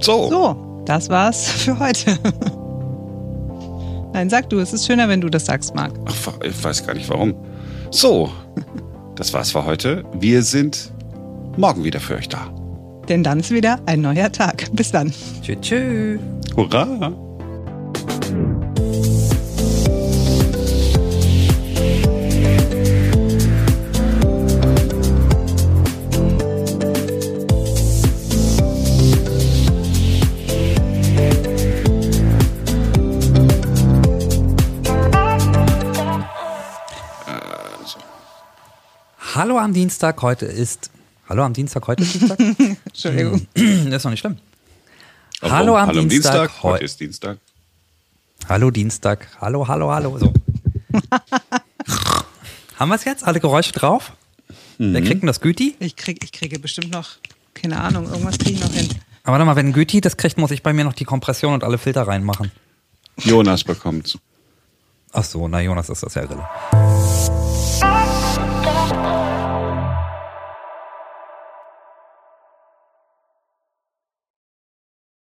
So. 0.02 0.30
So, 0.30 0.84
das 0.86 1.10
war's 1.10 1.48
für 1.50 1.80
heute. 1.80 2.18
Nein, 4.14 4.30
sag 4.30 4.50
du, 4.50 4.60
es 4.60 4.74
ist 4.74 4.86
schöner, 4.86 5.08
wenn 5.08 5.22
du 5.22 5.30
das 5.30 5.46
sagst, 5.46 5.74
Marc. 5.74 5.94
Ach, 6.06 6.34
ich 6.44 6.64
weiß 6.64 6.86
gar 6.86 6.94
nicht 6.94 7.10
warum. 7.10 7.34
So, 7.92 8.30
das 9.16 9.34
war's 9.34 9.52
für 9.52 9.66
heute. 9.66 10.04
Wir 10.14 10.44
sind 10.44 10.92
morgen 11.56 11.84
wieder 11.84 12.00
für 12.00 12.16
euch 12.16 12.28
da. 12.28 12.50
Denn 13.08 13.24
dann 13.24 13.40
ist 13.40 13.52
wieder 13.52 13.80
ein 13.86 14.02
neuer 14.02 14.32
Tag. 14.32 14.68
Bis 14.74 14.92
dann. 14.92 15.14
Tschüss. 15.42 15.58
Tschüss. 15.62 16.20
Hurra! 16.56 17.12
Hallo 39.41 39.58
am 39.58 39.73
Dienstag, 39.73 40.21
heute 40.21 40.45
ist. 40.45 40.91
Hallo 41.27 41.43
am 41.43 41.54
Dienstag, 41.54 41.88
heute 41.88 42.04
ist 42.04 42.13
Dienstag? 42.13 42.39
Entschuldigung. 42.86 43.47
Das 43.56 43.65
ist 43.65 44.04
noch 44.04 44.12
nicht 44.12 44.19
schlimm. 44.19 44.38
Aber 45.41 45.51
Hallo 45.51 45.77
am 45.77 45.88
hallo 45.88 46.01
Dienstag. 46.01 46.49
Dienstag. 46.49 46.62
Heute 46.62 46.86
ist 46.86 46.99
Dienstag. 46.99 47.38
Hallo 48.47 48.69
Dienstag. 48.69 49.27
Hallo, 49.41 49.67
hallo, 49.67 49.91
hallo. 49.91 50.19
So. 50.19 50.32
Haben 52.77 52.89
wir 52.89 52.95
es 52.95 53.04
jetzt? 53.04 53.23
Alle 53.23 53.39
Geräusche 53.39 53.71
drauf? 53.71 54.12
Mhm. 54.77 54.93
Wer 54.93 55.01
kriegt 55.01 55.23
denn 55.23 55.27
das 55.27 55.41
Güti? 55.41 55.75
Ich, 55.80 55.95
krieg, 55.95 56.23
ich 56.23 56.32
kriege 56.32 56.60
bestimmt 56.60 56.91
noch, 56.91 57.10
keine 57.56 57.80
Ahnung, 57.80 58.06
irgendwas 58.12 58.38
kriege 58.38 58.51
ich 58.51 58.62
noch 58.63 58.71
hin. 58.71 58.89
Aber 59.23 59.32
warte 59.32 59.45
mal, 59.45 59.56
wenn 59.56 59.73
Güti 59.73 60.01
das 60.01 60.17
kriegt, 60.17 60.38
muss 60.38 60.51
ich 60.51 60.62
bei 60.62 60.71
mir 60.71 60.84
noch 60.84 60.93
die 60.93 61.06
Kompression 61.06 61.56
und 61.56 61.63
alle 61.63 61.80
Filter 61.80 62.04
reinmachen. 62.04 62.51
Jonas 63.17 63.63
bekommt's. 63.63 64.19
Ach 65.12 65.23
so, 65.23 65.47
na 65.47 65.62
Jonas 65.62 65.89
ist 65.89 66.04
das 66.04 66.13
ja 66.13 66.21
irre. 66.21 67.11